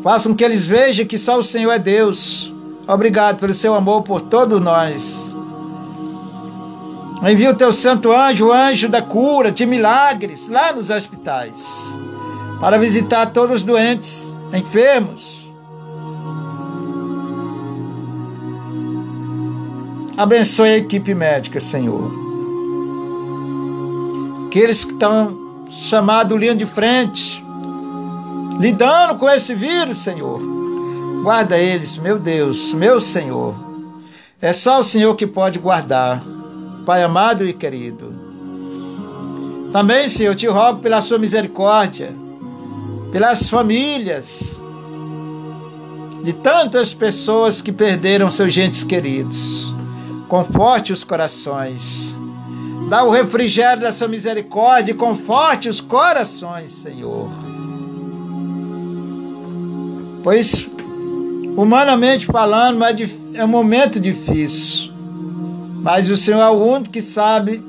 Façam 0.04 0.34
que 0.34 0.44
eles 0.44 0.64
vejam 0.64 1.06
que 1.06 1.18
só 1.18 1.38
o 1.38 1.44
Senhor 1.44 1.72
é 1.72 1.80
Deus. 1.80 2.54
Obrigado 2.88 3.40
pelo 3.40 3.54
seu 3.54 3.76
amor 3.76 4.04
por 4.04 4.22
todos 4.22 4.62
nós. 4.62 5.36
Envia 7.22 7.52
o 7.52 7.56
teu 7.56 7.74
santo 7.74 8.12
anjo, 8.12 8.48
o 8.48 8.54
anjo 8.54 8.88
da 8.88 9.02
cura, 9.02 9.52
de 9.52 9.66
milagres, 9.66 10.48
lá 10.48 10.72
nos 10.72 10.90
hospitais 10.90 11.98
para 12.60 12.78
visitar 12.78 13.28
todos 13.28 13.58
os 13.58 13.64
doentes, 13.64 14.36
enfermos. 14.54 15.48
Abençoe 20.18 20.70
a 20.70 20.78
equipe 20.78 21.16
médica, 21.16 21.62
Senhor. 21.62 22.12
Aqueles 24.48 24.84
que 24.84 24.92
estão 24.92 25.66
chamados 25.70 26.38
linha 26.38 26.56
de 26.56 26.66
frente, 26.66 27.44
lidando 28.60 29.17
com 29.17 29.30
esse 29.30 29.56
vírus, 29.56 29.98
Senhor. 29.98 30.39
Guarda 31.24 31.58
eles, 31.58 31.98
meu 31.98 32.19
Deus, 32.19 32.74
meu 32.74 33.00
Senhor. 33.00 33.56
É 34.41 34.54
só 34.54 34.80
o 34.80 34.84
Senhor 34.84 35.15
que 35.15 35.26
pode 35.26 35.58
guardar, 35.58 36.22
Pai 36.86 37.04
amado 37.04 37.45
e 37.45 37.54
querido. 37.54 38.13
Também, 39.72 40.08
Senhor, 40.08 40.36
te 40.36 40.48
rogo 40.48 40.80
pela 40.80 41.02
sua 41.02 41.17
misericórdia 41.19 42.13
pelas 43.12 43.50
famílias 43.50 44.62
de 46.24 46.34
tantas 46.34 46.93
pessoas 46.93 47.62
que 47.62 47.72
perderam 47.72 48.30
seus 48.30 48.54
gentes 48.54 48.84
queridos. 48.84 49.74
Conforte 50.28 50.93
os 50.93 51.04
corações. 51.04 52.15
Dá 52.88 53.04
o 53.04 53.10
refrigério 53.10 53.82
da 53.82 53.91
sua 53.91 54.08
misericórdia 54.08 54.91
e 54.91 54.95
conforte 54.95 55.69
os 55.69 55.82
corações, 55.82 56.72
Senhor. 56.72 57.30
Pois, 60.24 60.70
humanamente 61.56 62.26
falando, 62.26 62.84
é 63.34 63.44
um 63.44 63.48
momento 63.48 64.00
difícil. 64.00 64.92
Mas 65.82 66.10
o 66.10 66.18
Senhor 66.18 66.42
é 66.42 66.50
o 66.50 66.64
único 66.64 66.90
que 66.90 67.02
sabe 67.02 67.64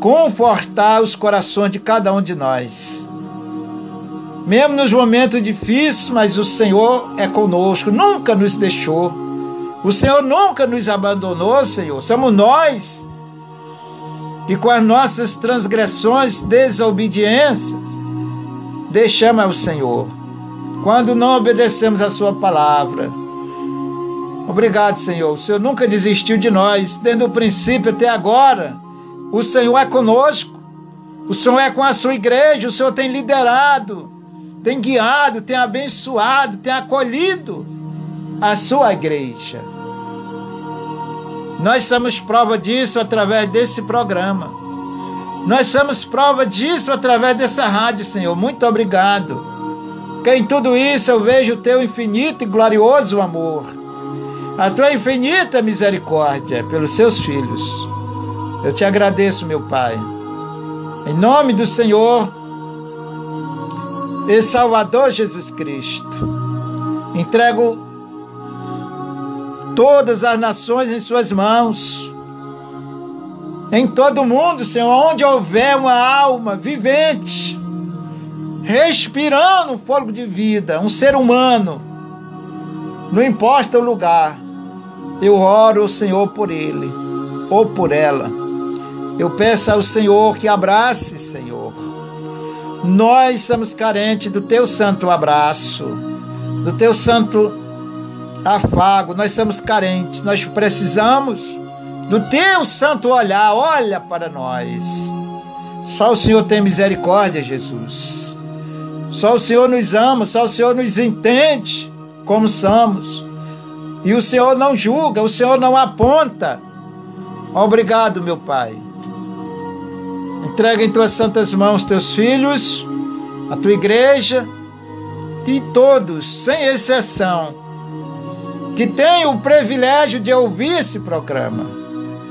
confortar 0.00 1.02
os 1.02 1.16
corações 1.16 1.70
de 1.70 1.78
cada 1.78 2.12
um 2.12 2.22
de 2.22 2.34
nós 2.34 3.06
mesmo 4.46 4.76
nos 4.76 4.92
momentos 4.92 5.42
difíceis, 5.42 6.08
mas 6.08 6.38
o 6.38 6.44
Senhor 6.44 7.14
é 7.18 7.26
conosco, 7.26 7.90
nunca 7.90 8.32
nos 8.32 8.54
deixou. 8.54 9.12
O 9.82 9.90
Senhor 9.90 10.22
nunca 10.22 10.68
nos 10.68 10.88
abandonou, 10.88 11.64
Senhor. 11.64 12.00
Somos 12.00 12.32
nós 12.32 13.08
que 14.46 14.56
com 14.56 14.70
as 14.70 14.82
nossas 14.82 15.34
transgressões, 15.34 16.40
desobediências, 16.40 17.74
deixamos 18.90 19.44
ao 19.44 19.52
Senhor. 19.52 20.06
Quando 20.86 21.16
não 21.16 21.36
obedecemos 21.36 22.00
a 22.00 22.08
Sua 22.08 22.32
palavra. 22.32 23.10
Obrigado, 24.48 24.98
Senhor. 24.98 25.32
O 25.32 25.36
Senhor 25.36 25.58
nunca 25.58 25.88
desistiu 25.88 26.36
de 26.36 26.48
nós, 26.48 26.96
desde 26.96 27.24
o 27.24 27.28
princípio 27.28 27.90
até 27.90 28.08
agora. 28.08 28.76
O 29.32 29.42
Senhor 29.42 29.76
é 29.76 29.84
conosco. 29.84 30.56
O 31.28 31.34
Senhor 31.34 31.58
é 31.58 31.72
com 31.72 31.82
a 31.82 31.92
sua 31.92 32.14
igreja. 32.14 32.68
O 32.68 32.72
Senhor 32.72 32.92
tem 32.92 33.10
liderado 33.10 34.14
tem 34.62 34.80
guiado, 34.80 35.42
tem 35.42 35.56
abençoado, 35.56 36.56
tem 36.56 36.72
acolhido 36.72 37.66
a 38.40 38.54
sua 38.54 38.92
igreja. 38.92 39.60
Nós 41.60 41.84
somos 41.84 42.20
prova 42.20 42.56
disso 42.58 42.98
através 42.98 43.48
desse 43.48 43.82
programa. 43.82 44.52
Nós 45.46 45.68
somos 45.68 46.04
prova 46.04 46.44
disso 46.44 46.90
através 46.90 47.36
dessa 47.36 47.66
rádio, 47.66 48.04
Senhor. 48.04 48.34
Muito 48.34 48.66
obrigado. 48.66 49.55
Que 50.26 50.34
em 50.34 50.44
tudo 50.44 50.76
isso 50.76 51.08
eu 51.08 51.20
vejo 51.20 51.52
o 51.52 51.56
teu 51.58 51.80
infinito 51.80 52.42
e 52.42 52.48
glorioso 52.48 53.20
amor, 53.20 53.64
a 54.58 54.68
tua 54.68 54.92
infinita 54.92 55.62
misericórdia 55.62 56.64
pelos 56.64 56.96
seus 56.96 57.20
filhos. 57.20 57.62
Eu 58.64 58.74
te 58.74 58.84
agradeço, 58.84 59.46
meu 59.46 59.60
Pai. 59.60 59.96
Em 61.06 61.14
nome 61.14 61.52
do 61.52 61.64
Senhor 61.64 62.28
e 64.26 64.42
Salvador 64.42 65.12
Jesus 65.12 65.48
Cristo. 65.52 66.10
Entrego 67.14 67.78
todas 69.76 70.24
as 70.24 70.40
nações 70.40 70.90
em 70.90 70.98
Suas 70.98 71.30
mãos. 71.30 72.12
Em 73.70 73.86
todo 73.86 74.22
o 74.22 74.26
mundo, 74.26 74.64
Senhor, 74.64 74.90
onde 74.90 75.24
houver 75.24 75.76
uma 75.76 75.96
alma 75.96 76.56
vivente, 76.56 77.56
respirando 78.66 79.78
fôlego 79.78 80.10
de 80.10 80.26
vida, 80.26 80.80
um 80.80 80.88
ser 80.88 81.14
humano, 81.14 81.80
não 83.12 83.22
importa 83.22 83.78
o 83.78 83.82
lugar, 83.82 84.36
eu 85.22 85.36
oro, 85.36 85.88
Senhor, 85.88 86.28
por 86.32 86.50
ele 86.50 86.90
ou 87.48 87.66
por 87.66 87.92
ela. 87.92 88.28
Eu 89.20 89.30
peço 89.30 89.70
ao 89.70 89.84
Senhor 89.84 90.36
que 90.36 90.48
abrace, 90.48 91.16
Senhor. 91.16 91.72
Nós 92.84 93.42
somos 93.42 93.72
carentes 93.72 94.32
do 94.32 94.40
teu 94.40 94.66
santo 94.66 95.08
abraço, 95.10 95.84
do 96.64 96.72
teu 96.72 96.92
santo 96.92 97.52
afago. 98.44 99.14
Nós 99.14 99.30
somos 99.30 99.60
carentes, 99.60 100.22
nós 100.22 100.44
precisamos 100.44 101.40
do 102.10 102.28
teu 102.28 102.64
santo 102.64 103.10
olhar. 103.10 103.54
Olha 103.54 104.00
para 104.00 104.28
nós. 104.28 104.82
Só 105.84 106.10
o 106.10 106.16
Senhor 106.16 106.42
tem 106.42 106.60
misericórdia, 106.60 107.40
Jesus. 107.40 108.35
Só 109.16 109.34
o 109.34 109.38
Senhor 109.38 109.66
nos 109.66 109.94
ama, 109.94 110.26
só 110.26 110.44
o 110.44 110.48
Senhor 110.48 110.74
nos 110.74 110.98
entende 110.98 111.90
como 112.26 112.50
somos. 112.50 113.24
E 114.04 114.12
o 114.12 114.20
Senhor 114.20 114.54
não 114.58 114.76
julga, 114.76 115.22
o 115.22 115.28
Senhor 115.28 115.58
não 115.58 115.74
aponta. 115.74 116.60
Obrigado, 117.54 118.22
meu 118.22 118.36
Pai. 118.36 118.76
Entrega 120.44 120.84
em 120.84 120.92
tuas 120.92 121.12
santas 121.12 121.54
mãos 121.54 121.82
teus 121.82 122.12
filhos, 122.12 122.86
a 123.48 123.56
tua 123.56 123.72
igreja 123.72 124.46
e 125.46 125.62
todos, 125.72 126.44
sem 126.44 126.66
exceção, 126.66 127.54
que 128.76 128.86
tenham 128.86 129.36
o 129.36 129.40
privilégio 129.40 130.20
de 130.20 130.30
ouvir 130.30 130.80
esse 130.80 131.00
programa. 131.00 131.64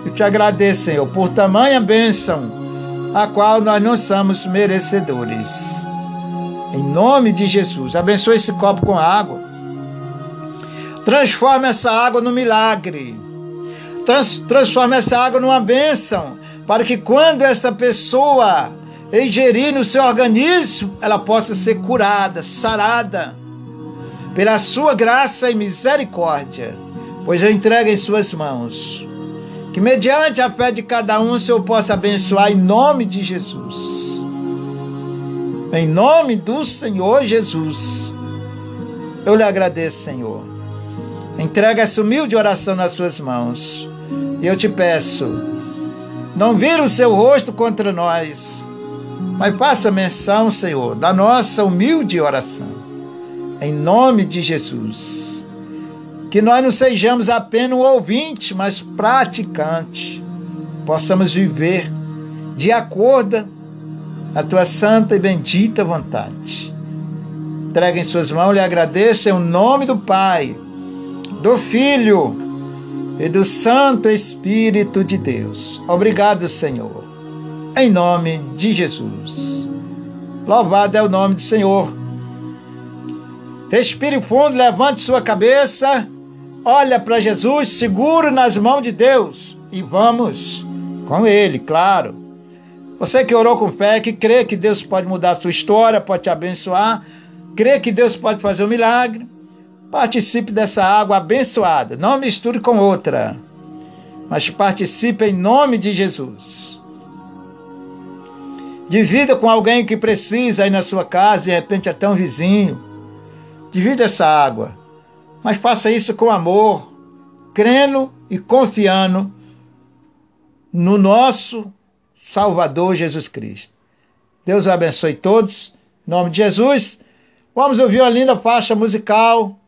Eu 0.06 0.14
te 0.14 0.22
agradeço, 0.22 0.84
Senhor, 0.84 1.08
por 1.08 1.30
tamanha 1.30 1.82
bênção, 1.82 2.44
a 3.12 3.26
qual 3.26 3.60
nós 3.60 3.82
não 3.82 3.98
somos 3.98 4.46
merecedores. 4.46 5.85
Em 6.76 6.84
nome 6.84 7.32
de 7.32 7.48
Jesus, 7.48 7.96
abençoe 7.96 8.36
esse 8.36 8.52
copo 8.52 8.86
com 8.86 9.00
água. 9.00 9.40
Transforma 11.06 11.68
essa 11.68 11.90
água 11.90 12.20
no 12.20 12.34
milagre. 12.34 13.18
Trans, 14.06 14.40
transforma 14.40 14.98
essa 14.98 15.18
água 15.18 15.40
numa 15.40 15.62
bênção, 15.62 16.38
para 16.68 16.84
que 16.84 16.98
quando 16.98 17.44
esta 17.44 17.72
pessoa 17.72 18.72
ingerir 19.14 19.74
no 19.74 19.86
seu 19.86 20.04
organismo, 20.04 20.98
ela 21.00 21.18
possa 21.18 21.56
ser 21.56 21.76
curada, 21.76 22.44
sarada, 22.44 23.34
pela 24.36 24.60
sua 24.60 24.94
graça 24.94 25.50
e 25.50 25.56
misericórdia, 25.56 26.76
pois 27.24 27.42
eu 27.42 27.50
entrego 27.50 27.90
em 27.90 27.96
suas 27.96 28.34
mãos. 28.34 29.08
Que 29.72 29.80
mediante 29.80 30.42
a 30.42 30.52
fé 30.52 30.74
de 30.74 30.84
cada 30.84 31.22
um, 31.22 31.32
o 31.32 31.40
Senhor 31.40 31.64
possa 31.64 31.94
abençoar 31.94 32.52
em 32.52 32.56
nome 32.56 33.06
de 33.06 33.24
Jesus. 33.24 34.15
Em 35.76 35.86
nome 35.86 36.38
do 36.38 36.64
Senhor 36.64 37.24
Jesus. 37.24 38.14
Eu 39.26 39.36
lhe 39.36 39.44
agradeço, 39.44 40.06
Senhor. 40.06 40.42
Entrega 41.38 41.82
essa 41.82 42.02
humilde 42.02 42.34
oração 42.34 42.78
nas 42.78 42.94
suas 42.94 43.20
mãos. 43.20 43.86
E 44.42 44.48
eu 44.48 44.56
te 44.56 44.70
peço, 44.70 45.26
não 46.34 46.56
vira 46.56 46.82
o 46.82 46.88
seu 46.88 47.14
rosto 47.14 47.52
contra 47.52 47.92
nós, 47.92 48.66
mas 49.38 49.54
faça 49.58 49.92
menção, 49.92 50.50
Senhor, 50.50 50.96
da 50.96 51.12
nossa 51.12 51.66
humilde 51.66 52.22
oração. 52.22 52.70
Em 53.60 53.74
nome 53.74 54.24
de 54.24 54.42
Jesus. 54.42 55.44
Que 56.32 56.42
nós 56.42 56.64
não 56.64 56.72
sejamos 56.72 57.28
apenas 57.28 57.78
um 57.78 57.82
ouvinte, 57.82 58.56
mas 58.56 58.80
praticante. 58.80 60.24
Possamos 60.86 61.34
viver 61.34 61.92
de 62.56 62.72
acordo 62.72 63.55
a 64.36 64.44
tua 64.44 64.66
santa 64.66 65.16
e 65.16 65.20
bendita 65.20 65.86
vontade. 65.86 66.76
Entregue 67.70 68.02
em 68.02 68.04
suas 68.04 68.30
mãos, 68.30 68.52
lhe 68.52 68.60
agradeço 68.60 69.30
em 69.30 69.40
nome 69.40 69.86
do 69.86 69.98
Pai, 69.98 70.54
do 71.42 71.58
Filho 71.58 72.36
e 73.18 73.30
do 73.30 73.46
Santo 73.46 74.10
Espírito 74.10 75.06
de 75.06 75.18
Deus. 75.18 75.82
Obrigado, 75.88 76.50
Senhor. 76.50 77.06
Em 77.78 77.90
nome 77.90 78.40
de 78.58 78.74
Jesus. 78.74 79.70
Louvado 80.46 80.98
é 80.98 81.02
o 81.02 81.10
nome 81.10 81.36
do 81.36 81.42
Senhor. 81.42 81.94
Respire 83.70 84.22
fundo, 84.22 84.58
levante 84.58 85.02
sua 85.02 85.22
cabeça, 85.22 86.08
olha 86.64 87.00
para 87.00 87.22
Jesus, 87.22 87.70
seguro 87.70 88.32
nas 88.32 88.58
mãos 88.58 88.82
de 88.82 88.92
Deus 88.92 89.58
e 89.72 89.82
vamos 89.82 90.66
com 91.08 91.26
Ele, 91.26 91.58
claro. 91.58 92.25
Você 93.00 93.26
que 93.26 93.36
orou 93.36 93.58
com 93.58 93.70
fé, 93.70 94.00
que 94.00 94.14
crê 94.14 94.46
que 94.46 94.56
Deus 94.56 94.82
pode 94.82 95.08
mudar 95.08 95.32
a 95.32 95.36
sua 95.36 95.52
história, 95.52 96.00
pode 96.00 96.24
te 96.24 96.30
abençoar, 96.30 97.06
crê 97.56 97.80
que 97.80 97.92
Deus 97.92 98.16
pode 98.16 98.42
fazer 98.42 98.64
um 98.64 98.68
milagre, 98.68 99.28
Participe 99.96 100.52
dessa 100.52 100.84
água 100.84 101.16
abençoada. 101.16 101.96
Não 101.96 102.20
misture 102.20 102.60
com 102.60 102.78
outra. 102.78 103.38
Mas 104.30 104.50
participe 104.50 105.26
em 105.26 105.34
nome 105.34 105.78
de 105.78 105.94
Jesus. 105.94 106.82
Divida 108.90 109.38
com 109.38 109.50
alguém 109.50 109.86
que 109.86 109.96
precisa 109.96 110.64
aí 110.64 110.70
na 110.70 110.84
sua 110.84 111.06
casa, 111.06 111.46
de 111.46 111.52
repente 111.52 111.88
até 111.88 112.10
um 112.10 112.14
vizinho. 112.14 112.78
Divida 113.72 114.04
essa 114.04 114.26
água. 114.26 114.78
Mas 115.42 115.58
faça 115.58 115.90
isso 115.90 116.14
com 116.14 116.30
amor, 116.30 116.92
crendo 117.54 118.12
e 118.30 118.38
confiando 118.38 119.32
no 120.74 120.98
nosso 120.98 121.72
Salvador 122.16 122.96
Jesus 122.96 123.28
Cristo. 123.28 123.74
Deus 124.46 124.66
o 124.66 124.72
abençoe 124.72 125.14
todos. 125.14 125.74
Em 126.08 126.12
nome 126.12 126.30
de 126.30 126.38
Jesus. 126.38 127.00
Vamos 127.54 127.78
ouvir 127.78 128.02
uma 128.02 128.10
linda 128.10 128.36
faixa 128.38 128.74
musical. 128.74 129.60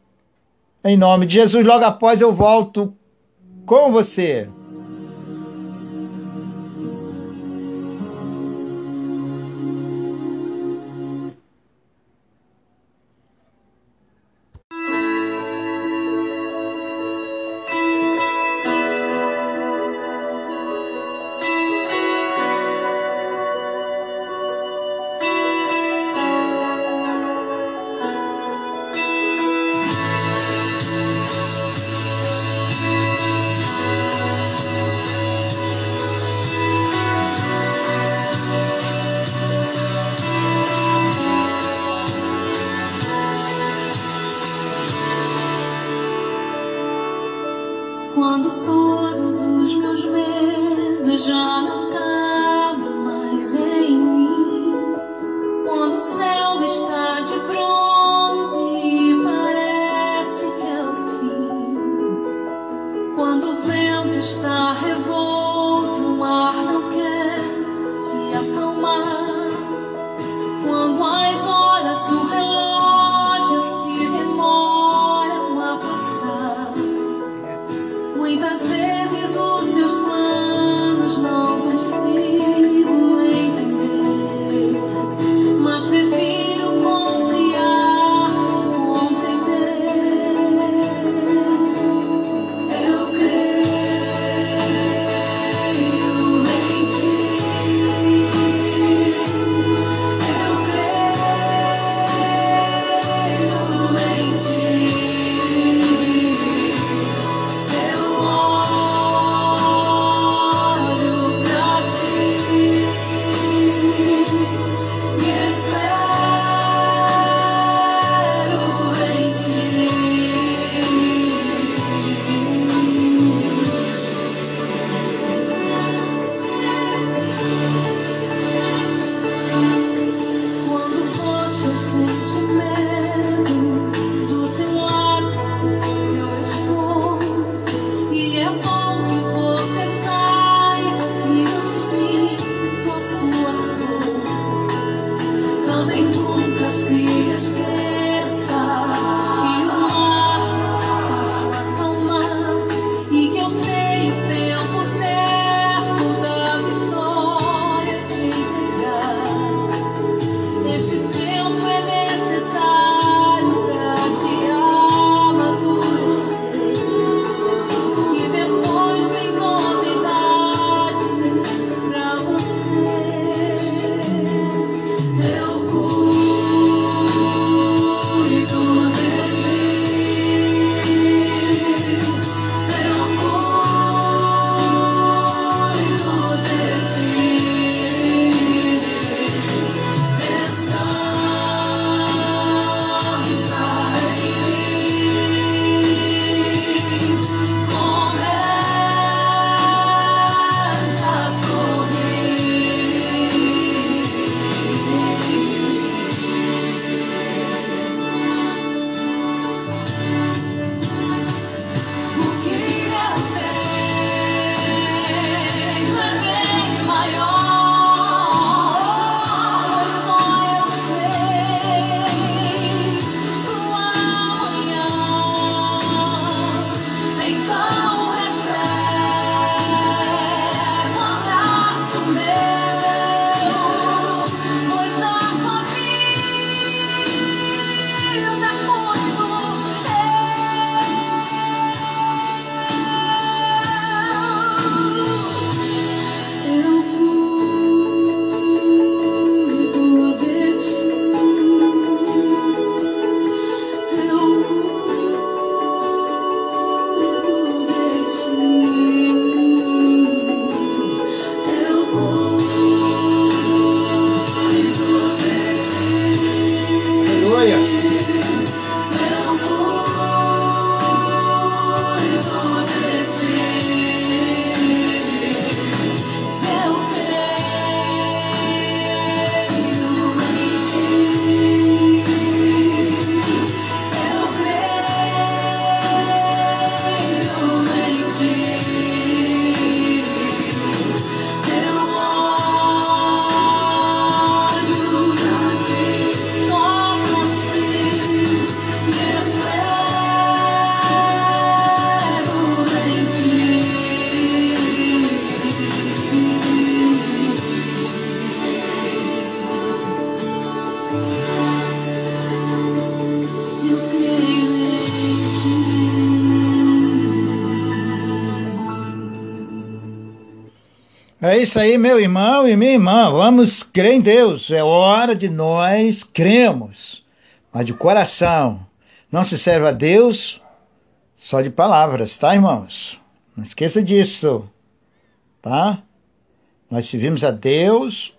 Em 0.84 0.96
nome 0.96 1.26
de 1.26 1.34
Jesus, 1.34 1.66
logo 1.66 1.84
após 1.84 2.22
eu 2.22 2.34
volto 2.34 2.94
com 3.66 3.92
você. 3.92 4.50
É 321.38 321.42
isso 321.42 321.60
aí, 321.60 321.78
meu 321.78 322.00
irmão 322.00 322.48
e 322.48 322.56
minha 322.56 322.72
irmã. 322.72 323.12
Vamos 323.12 323.62
crer 323.62 323.94
em 323.94 324.02
Deus. 324.02 324.50
É 324.50 324.64
hora 324.64 325.16
de 325.16 325.30
nós 325.30 326.04
cremos, 326.04 327.06
mas 327.54 327.64
de 327.64 327.76
coração. 327.76 328.66
Não 329.12 329.24
se 329.24 329.38
serve 329.38 329.68
a 329.68 329.72
Deus 329.72 330.42
só 331.16 331.40
de 331.40 331.52
palavras, 331.52 332.18
tá, 332.18 332.34
irmãos? 332.34 333.00
Não 333.36 333.44
esqueça 333.44 333.84
disso, 333.84 334.50
tá? 335.40 335.84
Nós 336.72 336.88
servimos 336.88 337.24
a 337.24 337.30
Deus 337.30 338.18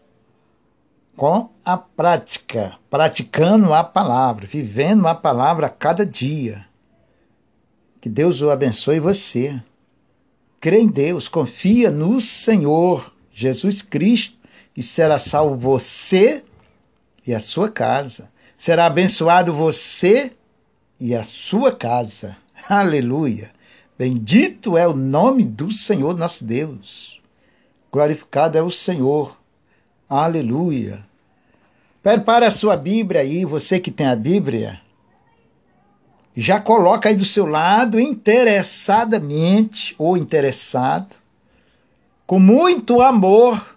com 1.16 1.50
a 1.64 1.76
prática, 1.76 2.78
praticando 2.88 3.74
a 3.74 3.82
palavra, 3.82 4.46
vivendo 4.46 5.08
a 5.08 5.14
palavra 5.16 5.66
a 5.66 5.70
cada 5.70 6.06
dia. 6.06 6.64
Que 8.00 8.08
Deus 8.08 8.40
o 8.42 8.48
abençoe 8.48 9.00
você. 9.00 9.60
Crê 10.60 10.80
em 10.80 10.88
Deus, 10.88 11.28
confia 11.28 11.90
no 11.90 12.20
Senhor 12.20 13.12
Jesus 13.32 13.80
Cristo 13.80 14.36
e 14.76 14.82
será 14.82 15.18
salvo 15.18 15.56
você 15.56 16.42
e 17.26 17.34
a 17.34 17.40
sua 17.40 17.70
casa. 17.70 18.28
Será 18.56 18.86
abençoado 18.86 19.52
você 19.52 20.32
e 20.98 21.14
a 21.14 21.22
sua 21.22 21.70
casa. 21.70 22.36
Aleluia. 22.68 23.52
Bendito 23.96 24.76
é 24.76 24.86
o 24.86 24.94
nome 24.94 25.44
do 25.44 25.72
Senhor 25.72 26.16
nosso 26.16 26.44
Deus. 26.44 27.20
Glorificado 27.90 28.58
é 28.58 28.62
o 28.62 28.70
Senhor. 28.70 29.36
Aleluia. 30.08 31.06
Prepare 32.02 32.46
a 32.46 32.50
sua 32.50 32.76
Bíblia 32.76 33.20
aí, 33.20 33.44
você 33.44 33.78
que 33.78 33.90
tem 33.90 34.06
a 34.06 34.16
Bíblia. 34.16 34.80
Já 36.40 36.60
coloca 36.60 37.08
aí 37.08 37.16
do 37.16 37.24
seu 37.24 37.46
lado, 37.46 37.98
interessadamente 37.98 39.92
ou 39.98 40.16
interessado, 40.16 41.16
com 42.24 42.38
muito 42.38 43.02
amor, 43.02 43.76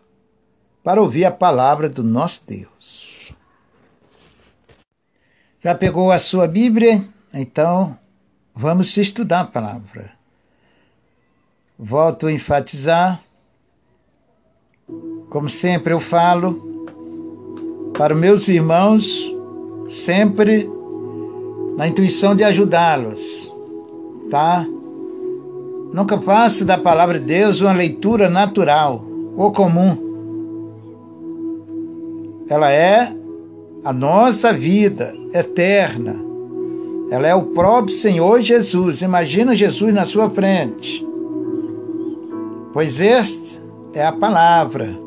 para 0.83 1.01
ouvir 1.01 1.25
a 1.25 1.31
palavra 1.31 1.89
do 1.89 2.03
nosso 2.03 2.43
Deus. 2.45 3.35
Já 5.59 5.73
pegou 5.73 6.11
a 6.11 6.19
sua 6.19 6.47
Bíblia? 6.47 7.03
Então, 7.33 7.97
vamos 8.53 8.95
estudar 8.95 9.39
a 9.39 9.45
palavra. 9.45 10.11
Volto 11.79 12.27
a 12.27 12.31
enfatizar, 12.31 13.23
como 15.31 15.49
sempre 15.49 15.93
eu 15.93 15.99
falo, 15.99 16.85
para 17.97 18.13
meus 18.13 18.47
irmãos, 18.47 19.33
sempre 19.89 20.69
na 21.77 21.87
intuição 21.87 22.35
de 22.35 22.43
ajudá-los, 22.43 23.51
tá? 24.29 24.65
Nunca 25.93 26.19
faça 26.21 26.63
da 26.63 26.77
palavra 26.77 27.19
de 27.19 27.25
Deus 27.25 27.61
uma 27.61 27.73
leitura 27.73 28.29
natural 28.29 29.03
ou 29.35 29.51
comum. 29.51 30.09
Ela 32.47 32.71
é 32.71 33.13
a 33.83 33.91
nossa 33.91 34.53
vida 34.53 35.13
eterna. 35.33 36.15
Ela 37.09 37.27
é 37.27 37.35
o 37.35 37.43
próprio 37.43 37.95
Senhor 37.95 38.41
Jesus. 38.41 39.01
Imagina 39.01 39.55
Jesus 39.55 39.93
na 39.93 40.05
sua 40.05 40.29
frente. 40.29 41.05
Pois 42.73 43.01
esta 43.01 43.61
é 43.93 44.05
a 44.05 44.11
palavra. 44.13 44.97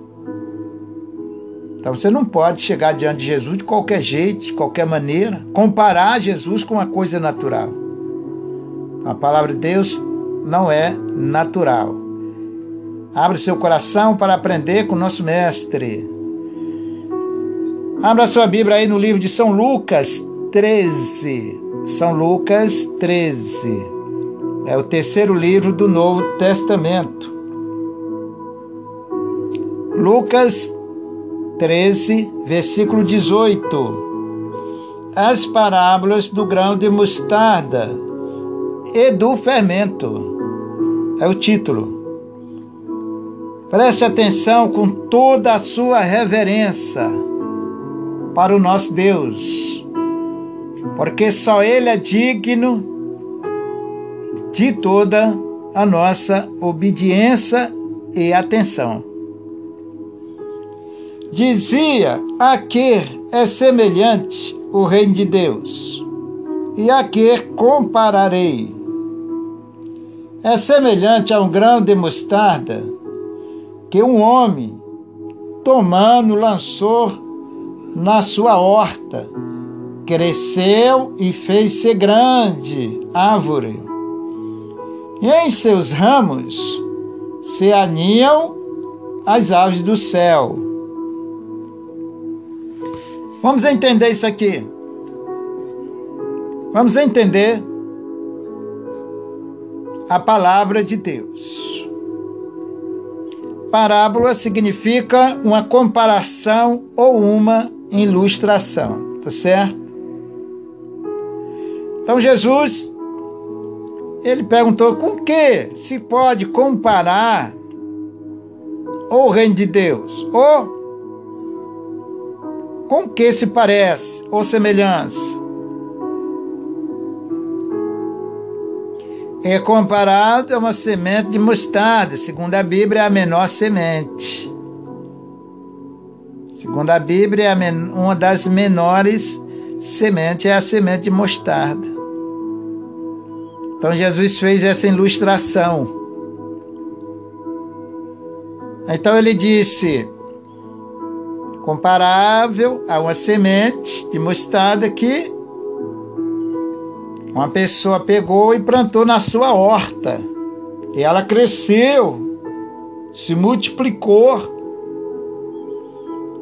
Então 1.84 1.94
você 1.94 2.08
não 2.08 2.24
pode 2.24 2.62
chegar 2.62 2.92
diante 2.92 3.18
de 3.18 3.26
Jesus 3.26 3.58
de 3.58 3.64
qualquer 3.64 4.00
jeito, 4.00 4.46
de 4.46 4.54
qualquer 4.54 4.86
maneira, 4.86 5.44
comparar 5.52 6.18
Jesus 6.18 6.64
com 6.64 6.76
uma 6.76 6.86
coisa 6.86 7.20
natural. 7.20 7.68
A 9.04 9.14
palavra 9.14 9.52
de 9.52 9.58
Deus 9.58 10.02
não 10.46 10.72
é 10.72 10.96
natural. 11.14 11.94
Abra 13.14 13.36
seu 13.36 13.58
coração 13.58 14.16
para 14.16 14.32
aprender 14.32 14.86
com 14.86 14.94
o 14.94 14.98
nosso 14.98 15.22
mestre. 15.22 16.10
Abra 18.02 18.26
sua 18.28 18.46
Bíblia 18.46 18.76
aí 18.76 18.86
no 18.86 18.96
livro 18.96 19.20
de 19.20 19.28
São 19.28 19.52
Lucas 19.52 20.26
13. 20.52 21.60
São 21.84 22.14
Lucas 22.14 22.86
13. 22.98 23.68
É 24.68 24.74
o 24.74 24.84
terceiro 24.84 25.34
livro 25.34 25.70
do 25.70 25.86
Novo 25.86 26.22
Testamento. 26.38 27.30
Lucas 29.94 30.73
13, 31.58 32.30
versículo 32.46 33.04
18. 33.04 35.12
As 35.14 35.46
parábolas 35.46 36.28
do 36.28 36.44
grão 36.44 36.76
de 36.76 36.90
mostarda 36.90 37.88
e 38.92 39.12
do 39.12 39.36
fermento. 39.36 40.36
É 41.20 41.28
o 41.28 41.34
título. 41.34 42.02
Preste 43.70 44.04
atenção 44.04 44.68
com 44.68 44.88
toda 44.88 45.54
a 45.54 45.60
sua 45.60 46.00
reverência 46.00 47.08
para 48.34 48.54
o 48.54 48.58
nosso 48.58 48.92
Deus, 48.92 49.86
porque 50.96 51.30
só 51.30 51.62
Ele 51.62 51.88
é 51.88 51.96
digno 51.96 52.84
de 54.52 54.72
toda 54.72 55.32
a 55.72 55.86
nossa 55.86 56.48
obediência 56.60 57.72
e 58.12 58.32
atenção. 58.32 59.13
Dizia: 61.34 62.22
A 62.38 62.56
que 62.58 63.02
é 63.32 63.44
semelhante 63.44 64.56
o 64.72 64.84
reino 64.84 65.12
de 65.12 65.24
Deus? 65.24 66.00
E 66.76 66.88
a 66.88 67.02
que 67.02 67.38
compararei? 67.56 68.72
É 70.44 70.56
semelhante 70.56 71.34
a 71.34 71.40
um 71.40 71.48
grão 71.48 71.80
de 71.80 71.92
mostarda 71.92 72.84
que 73.90 74.00
um 74.00 74.20
homem, 74.20 74.80
tomando, 75.64 76.36
lançou 76.36 77.10
na 77.96 78.22
sua 78.22 78.60
horta, 78.60 79.28
cresceu 80.06 81.16
e 81.18 81.32
fez-se 81.32 81.94
grande 81.94 83.00
árvore. 83.12 83.80
E 85.20 85.28
em 85.28 85.50
seus 85.50 85.90
ramos 85.90 86.56
se 87.58 87.72
aninham 87.72 88.54
as 89.26 89.50
aves 89.50 89.82
do 89.82 89.96
céu 89.96 90.63
Vamos 93.44 93.62
entender 93.62 94.08
isso 94.08 94.24
aqui. 94.26 94.66
Vamos 96.72 96.96
entender 96.96 97.62
a 100.08 100.18
palavra 100.18 100.82
de 100.82 100.96
Deus. 100.96 101.86
Parábola 103.70 104.34
significa 104.34 105.38
uma 105.44 105.62
comparação 105.62 106.84
ou 106.96 107.20
uma 107.20 107.70
ilustração, 107.90 109.18
tá 109.22 109.30
certo? 109.30 109.76
Então 112.02 112.18
Jesus 112.18 112.90
ele 114.22 114.44
perguntou 114.44 114.96
com 114.96 115.16
que 115.22 115.68
se 115.76 115.98
pode 115.98 116.46
comparar 116.46 117.54
o 119.10 119.28
reino 119.28 119.54
de 119.54 119.66
Deus 119.66 120.26
ou 120.32 120.83
com 122.88 123.08
que 123.08 123.32
se 123.32 123.48
parece 123.48 124.24
ou 124.30 124.44
semelhança? 124.44 125.20
É 129.42 129.58
comparado 129.58 130.54
a 130.54 130.58
uma 130.58 130.72
semente 130.72 131.30
de 131.30 131.38
mostarda, 131.38 132.16
segundo 132.16 132.54
a 132.54 132.62
Bíblia, 132.62 133.02
é 133.02 133.06
a 133.06 133.10
menor 133.10 133.46
semente. 133.46 134.50
Segundo 136.50 136.90
a 136.90 136.98
Bíblia, 136.98 137.50
é 137.50 137.70
uma 137.72 138.14
das 138.14 138.46
menores 138.46 139.38
sementes 139.84 140.46
é 140.46 140.54
a 140.54 140.62
semente 140.62 141.04
de 141.04 141.10
mostarda. 141.10 141.86
Então 143.76 143.92
Jesus 143.94 144.38
fez 144.38 144.64
essa 144.64 144.86
ilustração. 144.86 146.02
Então 148.88 149.16
ele 149.16 149.34
disse: 149.34 150.08
comparável 151.64 152.84
a 152.86 153.00
uma 153.00 153.14
semente 153.14 154.06
de 154.10 154.18
mostarda 154.18 154.90
que 154.90 155.32
uma 157.32 157.48
pessoa 157.48 157.98
pegou 157.98 158.54
e 158.54 158.60
plantou 158.60 159.06
na 159.06 159.18
sua 159.18 159.54
horta. 159.54 160.20
E 160.94 161.02
ela 161.02 161.22
cresceu, 161.24 162.38
se 163.12 163.34
multiplicou. 163.34 164.52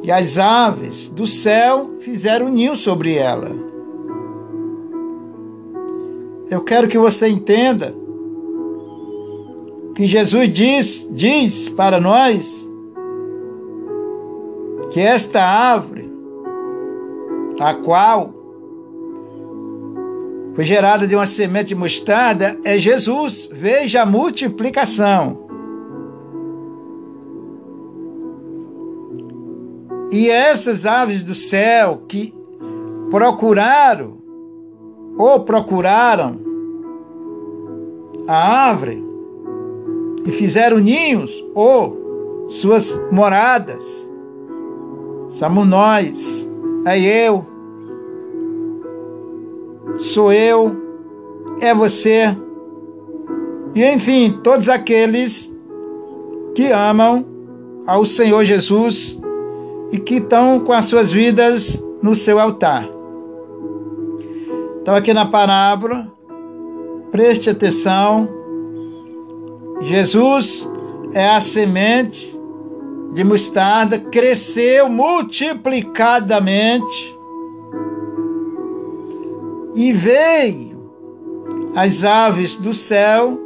E 0.03 0.11
as 0.11 0.37
aves 0.37 1.07
do 1.07 1.25
céu 1.25 1.95
fizeram 2.01 2.49
ninho 2.49 2.75
sobre 2.75 3.15
ela. 3.15 3.49
Eu 6.49 6.61
quero 6.61 6.89
que 6.89 6.97
você 6.97 7.29
entenda 7.29 7.95
que 9.95 10.05
Jesus 10.05 10.49
diz, 10.49 11.07
diz 11.09 11.69
para 11.69 11.99
nós 11.99 12.69
que 14.93 14.99
esta 14.99 15.41
árvore, 15.43 16.07
a 17.59 17.73
qual 17.73 18.31
foi 20.53 20.63
gerada 20.63 21.07
de 21.07 21.15
uma 21.15 21.25
semente 21.25 21.69
de 21.69 21.75
mostarda, 21.75 22.59
é 22.63 22.77
Jesus. 22.77 23.49
Veja 23.51 24.03
a 24.03 24.05
multiplicação. 24.05 25.47
E 30.11 30.29
essas 30.29 30.85
aves 30.85 31.23
do 31.23 31.33
céu 31.33 32.03
que 32.07 32.31
procuraram 33.09 34.19
ou 35.17 35.39
procuraram 35.39 36.39
a 38.27 38.67
árvore 38.67 39.03
e 40.23 40.31
fizeram 40.31 40.77
ninhos 40.77 41.43
ou 41.55 42.47
suas 42.47 42.95
moradas. 43.11 44.12
Somos 45.33 45.65
nós, 45.65 46.49
é 46.85 46.99
eu, 46.99 47.43
sou 49.97 50.31
eu, 50.31 50.79
é 51.59 51.73
você, 51.73 52.37
e 53.73 53.83
enfim, 53.83 54.39
todos 54.43 54.69
aqueles 54.69 55.51
que 56.53 56.67
amam 56.67 57.25
ao 57.87 58.05
Senhor 58.05 58.45
Jesus 58.45 59.19
e 59.91 59.97
que 59.97 60.17
estão 60.17 60.59
com 60.59 60.71
as 60.71 60.85
suas 60.85 61.11
vidas 61.11 61.83
no 61.99 62.15
seu 62.15 62.39
altar. 62.39 62.87
Então, 64.81 64.93
aqui 64.93 65.15
na 65.15 65.25
parábola, 65.25 66.11
preste 67.11 67.49
atenção. 67.49 68.29
Jesus 69.81 70.69
é 71.11 71.27
a 71.27 71.41
semente 71.41 72.39
de 73.13 73.23
mostarda, 73.23 73.99
cresceu 73.99 74.89
multiplicadamente 74.89 77.15
e 79.75 79.91
veio 79.91 80.91
as 81.75 82.03
aves 82.03 82.57
do 82.57 82.73
céu 82.73 83.39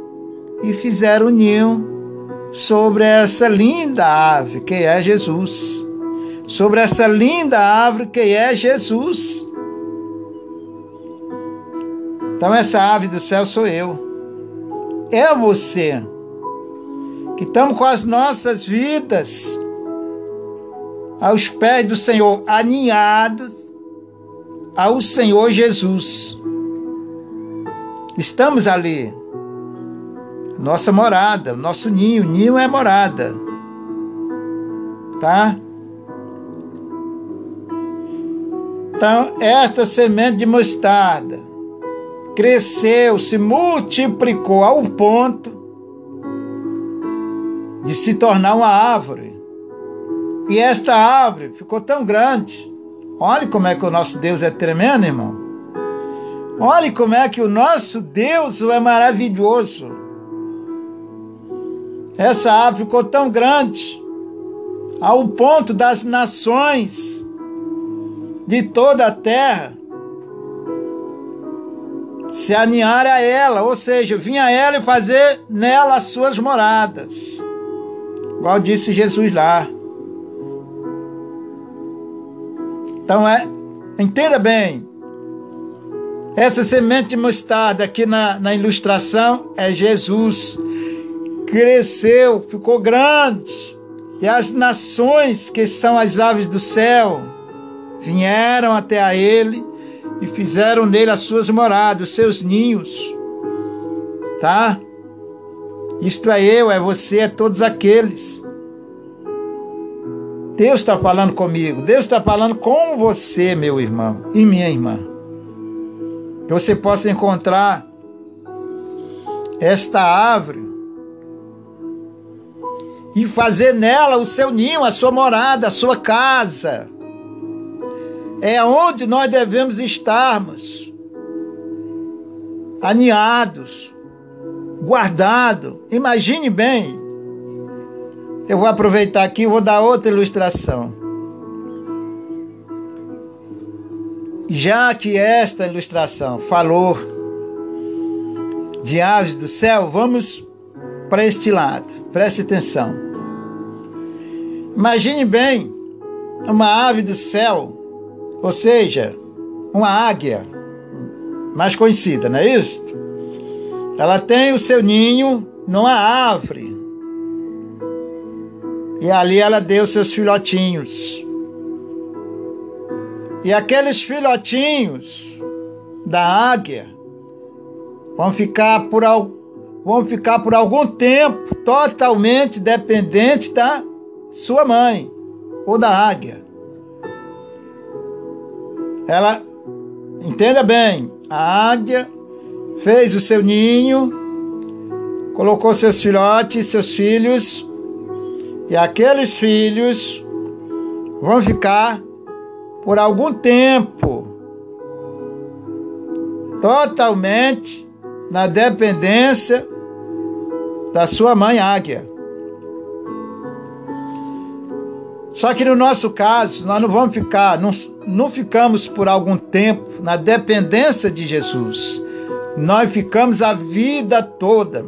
e 0.62 0.72
fizeram 0.72 1.28
ninho 1.30 1.86
sobre 2.52 3.04
essa 3.04 3.48
linda 3.48 4.06
ave 4.06 4.60
que 4.60 4.74
é 4.74 5.00
Jesus. 5.00 5.86
Sobre 6.46 6.80
essa 6.80 7.06
linda 7.06 7.58
árvore 7.58 8.06
que 8.06 8.20
é 8.20 8.56
Jesus. 8.56 9.46
Então, 12.36 12.54
essa 12.54 12.94
ave 12.94 13.08
do 13.08 13.20
céu 13.20 13.44
sou 13.44 13.66
eu. 13.66 13.98
É 15.10 15.34
você. 15.34 16.02
Que 17.38 17.44
estamos 17.44 17.78
com 17.78 17.84
as 17.84 18.02
nossas 18.02 18.66
vidas 18.66 19.56
aos 21.20 21.48
pés 21.48 21.86
do 21.86 21.94
Senhor, 21.94 22.42
aninhados 22.48 23.52
ao 24.76 25.00
Senhor 25.00 25.48
Jesus. 25.52 26.36
Estamos 28.18 28.66
ali. 28.66 29.14
Nossa 30.58 30.90
morada, 30.90 31.54
nosso 31.54 31.88
ninho. 31.88 32.24
Ninho 32.24 32.58
é 32.58 32.66
morada. 32.66 33.32
Tá? 35.20 35.56
Então, 38.96 39.36
esta 39.40 39.86
semente 39.86 40.38
de 40.38 40.46
mostarda 40.46 41.38
cresceu, 42.34 43.16
se 43.16 43.38
multiplicou 43.38 44.64
ao 44.64 44.82
ponto 44.82 45.57
de 47.88 47.94
se 47.94 48.12
tornar 48.12 48.54
uma 48.54 48.66
árvore. 48.66 49.34
E 50.50 50.58
esta 50.58 50.94
árvore 50.94 51.54
ficou 51.54 51.80
tão 51.80 52.04
grande. 52.04 52.70
Olhe 53.18 53.46
como 53.46 53.66
é 53.66 53.74
que 53.74 53.86
o 53.86 53.90
nosso 53.90 54.18
Deus 54.18 54.42
é 54.42 54.50
tremendo, 54.50 55.06
irmão. 55.06 55.34
Olhe 56.60 56.92
como 56.92 57.14
é 57.14 57.26
que 57.30 57.40
o 57.40 57.48
nosso 57.48 58.02
Deus 58.02 58.60
é 58.60 58.78
maravilhoso. 58.78 59.90
Essa 62.18 62.52
árvore 62.52 62.84
ficou 62.84 63.04
tão 63.04 63.30
grande 63.30 63.98
ao 65.00 65.26
ponto 65.28 65.72
das 65.72 66.02
nações 66.02 67.26
de 68.46 68.64
toda 68.64 69.06
a 69.06 69.12
terra 69.12 69.78
se 72.30 72.54
aninhar 72.54 73.06
a 73.06 73.18
ela, 73.18 73.62
ou 73.62 73.74
seja, 73.74 74.18
vir 74.18 74.36
a 74.36 74.50
ela 74.50 74.76
e 74.76 74.82
fazer 74.82 75.40
nela 75.48 75.96
as 75.96 76.04
suas 76.04 76.38
moradas. 76.38 77.47
Igual 78.38 78.60
disse 78.60 78.92
Jesus 78.92 79.32
lá. 79.32 79.68
Então 83.04 83.26
é, 83.26 83.48
entenda 83.98 84.38
bem. 84.38 84.86
Essa 86.36 86.62
semente 86.62 87.08
de 87.08 87.16
mostarda 87.16 87.82
aqui 87.82 88.06
na, 88.06 88.38
na 88.38 88.54
ilustração 88.54 89.52
é 89.56 89.72
Jesus. 89.72 90.56
Cresceu, 91.46 92.40
ficou 92.48 92.78
grande. 92.78 93.76
E 94.20 94.28
as 94.28 94.50
nações, 94.50 95.50
que 95.50 95.66
são 95.66 95.98
as 95.98 96.18
aves 96.18 96.46
do 96.46 96.60
céu, 96.60 97.22
vieram 98.00 98.72
até 98.72 99.02
a 99.02 99.16
ele 99.16 99.64
e 100.20 100.26
fizeram 100.28 100.86
nele 100.86 101.10
as 101.10 101.20
suas 101.20 101.50
moradas, 101.50 102.10
os 102.10 102.14
seus 102.14 102.42
ninhos. 102.42 103.14
Tá? 104.40 104.78
Isto 106.00 106.30
é 106.30 106.42
eu, 106.42 106.70
é 106.70 106.78
você, 106.78 107.20
é 107.20 107.28
todos 107.28 107.60
aqueles. 107.62 108.42
Deus 110.56 110.80
está 110.80 110.98
falando 110.98 111.34
comigo, 111.34 111.82
Deus 111.82 112.00
está 112.00 112.20
falando 112.20 112.56
com 112.56 112.96
você, 112.96 113.54
meu 113.54 113.80
irmão 113.80 114.24
e 114.34 114.44
minha 114.44 114.68
irmã. 114.68 114.98
Que 116.46 116.52
você 116.52 116.74
possa 116.74 117.10
encontrar 117.10 117.86
esta 119.60 120.00
árvore 120.00 120.66
e 123.14 123.26
fazer 123.26 123.72
nela 123.74 124.16
o 124.16 124.24
seu 124.24 124.50
ninho, 124.50 124.84
a 124.84 124.90
sua 124.90 125.10
morada, 125.10 125.66
a 125.66 125.70
sua 125.70 125.96
casa 125.96 126.88
é 128.40 128.62
onde 128.62 129.06
nós 129.06 129.30
devemos 129.30 129.78
estarmos, 129.78 130.92
aninhados, 132.80 133.94
guardados. 134.82 135.74
Imagine 135.90 136.50
bem. 136.50 136.98
Eu 138.48 138.58
vou 138.58 138.66
aproveitar 138.66 139.24
aqui 139.24 139.42
e 139.42 139.46
vou 139.46 139.60
dar 139.60 139.80
outra 139.80 140.10
ilustração. 140.10 140.92
Já 144.48 144.94
que 144.94 145.16
esta 145.16 145.66
ilustração 145.66 146.38
falou 146.38 146.96
de 148.82 149.00
aves 149.00 149.34
do 149.34 149.46
céu, 149.46 149.90
vamos 149.90 150.44
para 151.10 151.24
este 151.26 151.50
lado. 151.50 151.86
Preste 152.12 152.42
atenção. 152.42 152.94
Imagine 154.74 155.24
bem 155.24 155.74
uma 156.46 156.88
ave 156.88 157.02
do 157.02 157.14
céu 157.14 157.78
ou 158.42 158.52
seja, 158.52 159.14
uma 159.72 159.88
águia, 159.88 160.46
mais 161.54 161.74
conhecida, 161.74 162.28
não 162.28 162.38
é 162.38 162.56
isso? 162.56 162.84
Ela 163.98 164.20
tem 164.20 164.52
o 164.52 164.58
seu 164.60 164.80
ninho 164.80 165.44
numa 165.66 165.90
árvore. 165.90 166.72
E 169.00 169.10
ali 169.10 169.40
ela 169.40 169.60
deu 169.60 169.88
seus 169.88 170.12
filhotinhos. 170.12 171.26
E 173.42 173.52
aqueles 173.52 174.00
filhotinhos 174.00 175.42
da 176.06 176.24
águia 176.24 176.86
vão 178.16 178.32
ficar 178.32 178.88
por, 178.88 179.02
vão 179.84 180.06
ficar 180.06 180.38
por 180.40 180.54
algum 180.54 180.86
tempo 180.86 181.54
totalmente 181.56 182.60
dependentes 182.60 183.48
da 183.48 183.82
sua 184.28 184.64
mãe 184.64 185.10
ou 185.66 185.76
da 185.76 185.90
águia. 185.90 186.40
Ela, 189.08 189.42
entenda 190.20 190.62
bem, 190.62 191.10
a 191.28 191.70
águia 191.70 192.08
fez 192.78 193.14
o 193.14 193.20
seu 193.20 193.42
ninho, 193.42 194.12
colocou 195.34 195.72
seus 195.72 196.02
filhotes, 196.02 196.66
seus 196.66 196.94
filhos, 196.94 197.66
e 198.68 198.76
aqueles 198.76 199.36
filhos 199.36 200.24
vão 201.20 201.42
ficar 201.42 202.02
por 202.84 202.98
algum 202.98 203.32
tempo 203.32 204.28
totalmente 206.60 207.88
na 208.30 208.46
dependência 208.46 209.66
da 210.92 211.06
sua 211.06 211.34
mãe 211.34 211.58
águia. 211.58 212.08
Só 215.32 215.54
que 215.54 215.64
no 215.64 215.76
nosso 215.76 216.10
caso, 216.10 216.66
nós 216.66 216.82
não 216.82 216.88
vamos 216.88 217.14
ficar, 217.14 217.60
não, 217.60 217.70
não 218.06 218.30
ficamos 218.30 218.88
por 218.88 219.08
algum 219.08 219.36
tempo 219.36 220.02
na 220.02 220.16
dependência 220.16 221.10
de 221.10 221.26
Jesus. 221.26 222.04
Nós 222.58 222.90
ficamos 222.90 223.40
a 223.40 223.54
vida 223.54 224.22
toda. 224.22 224.84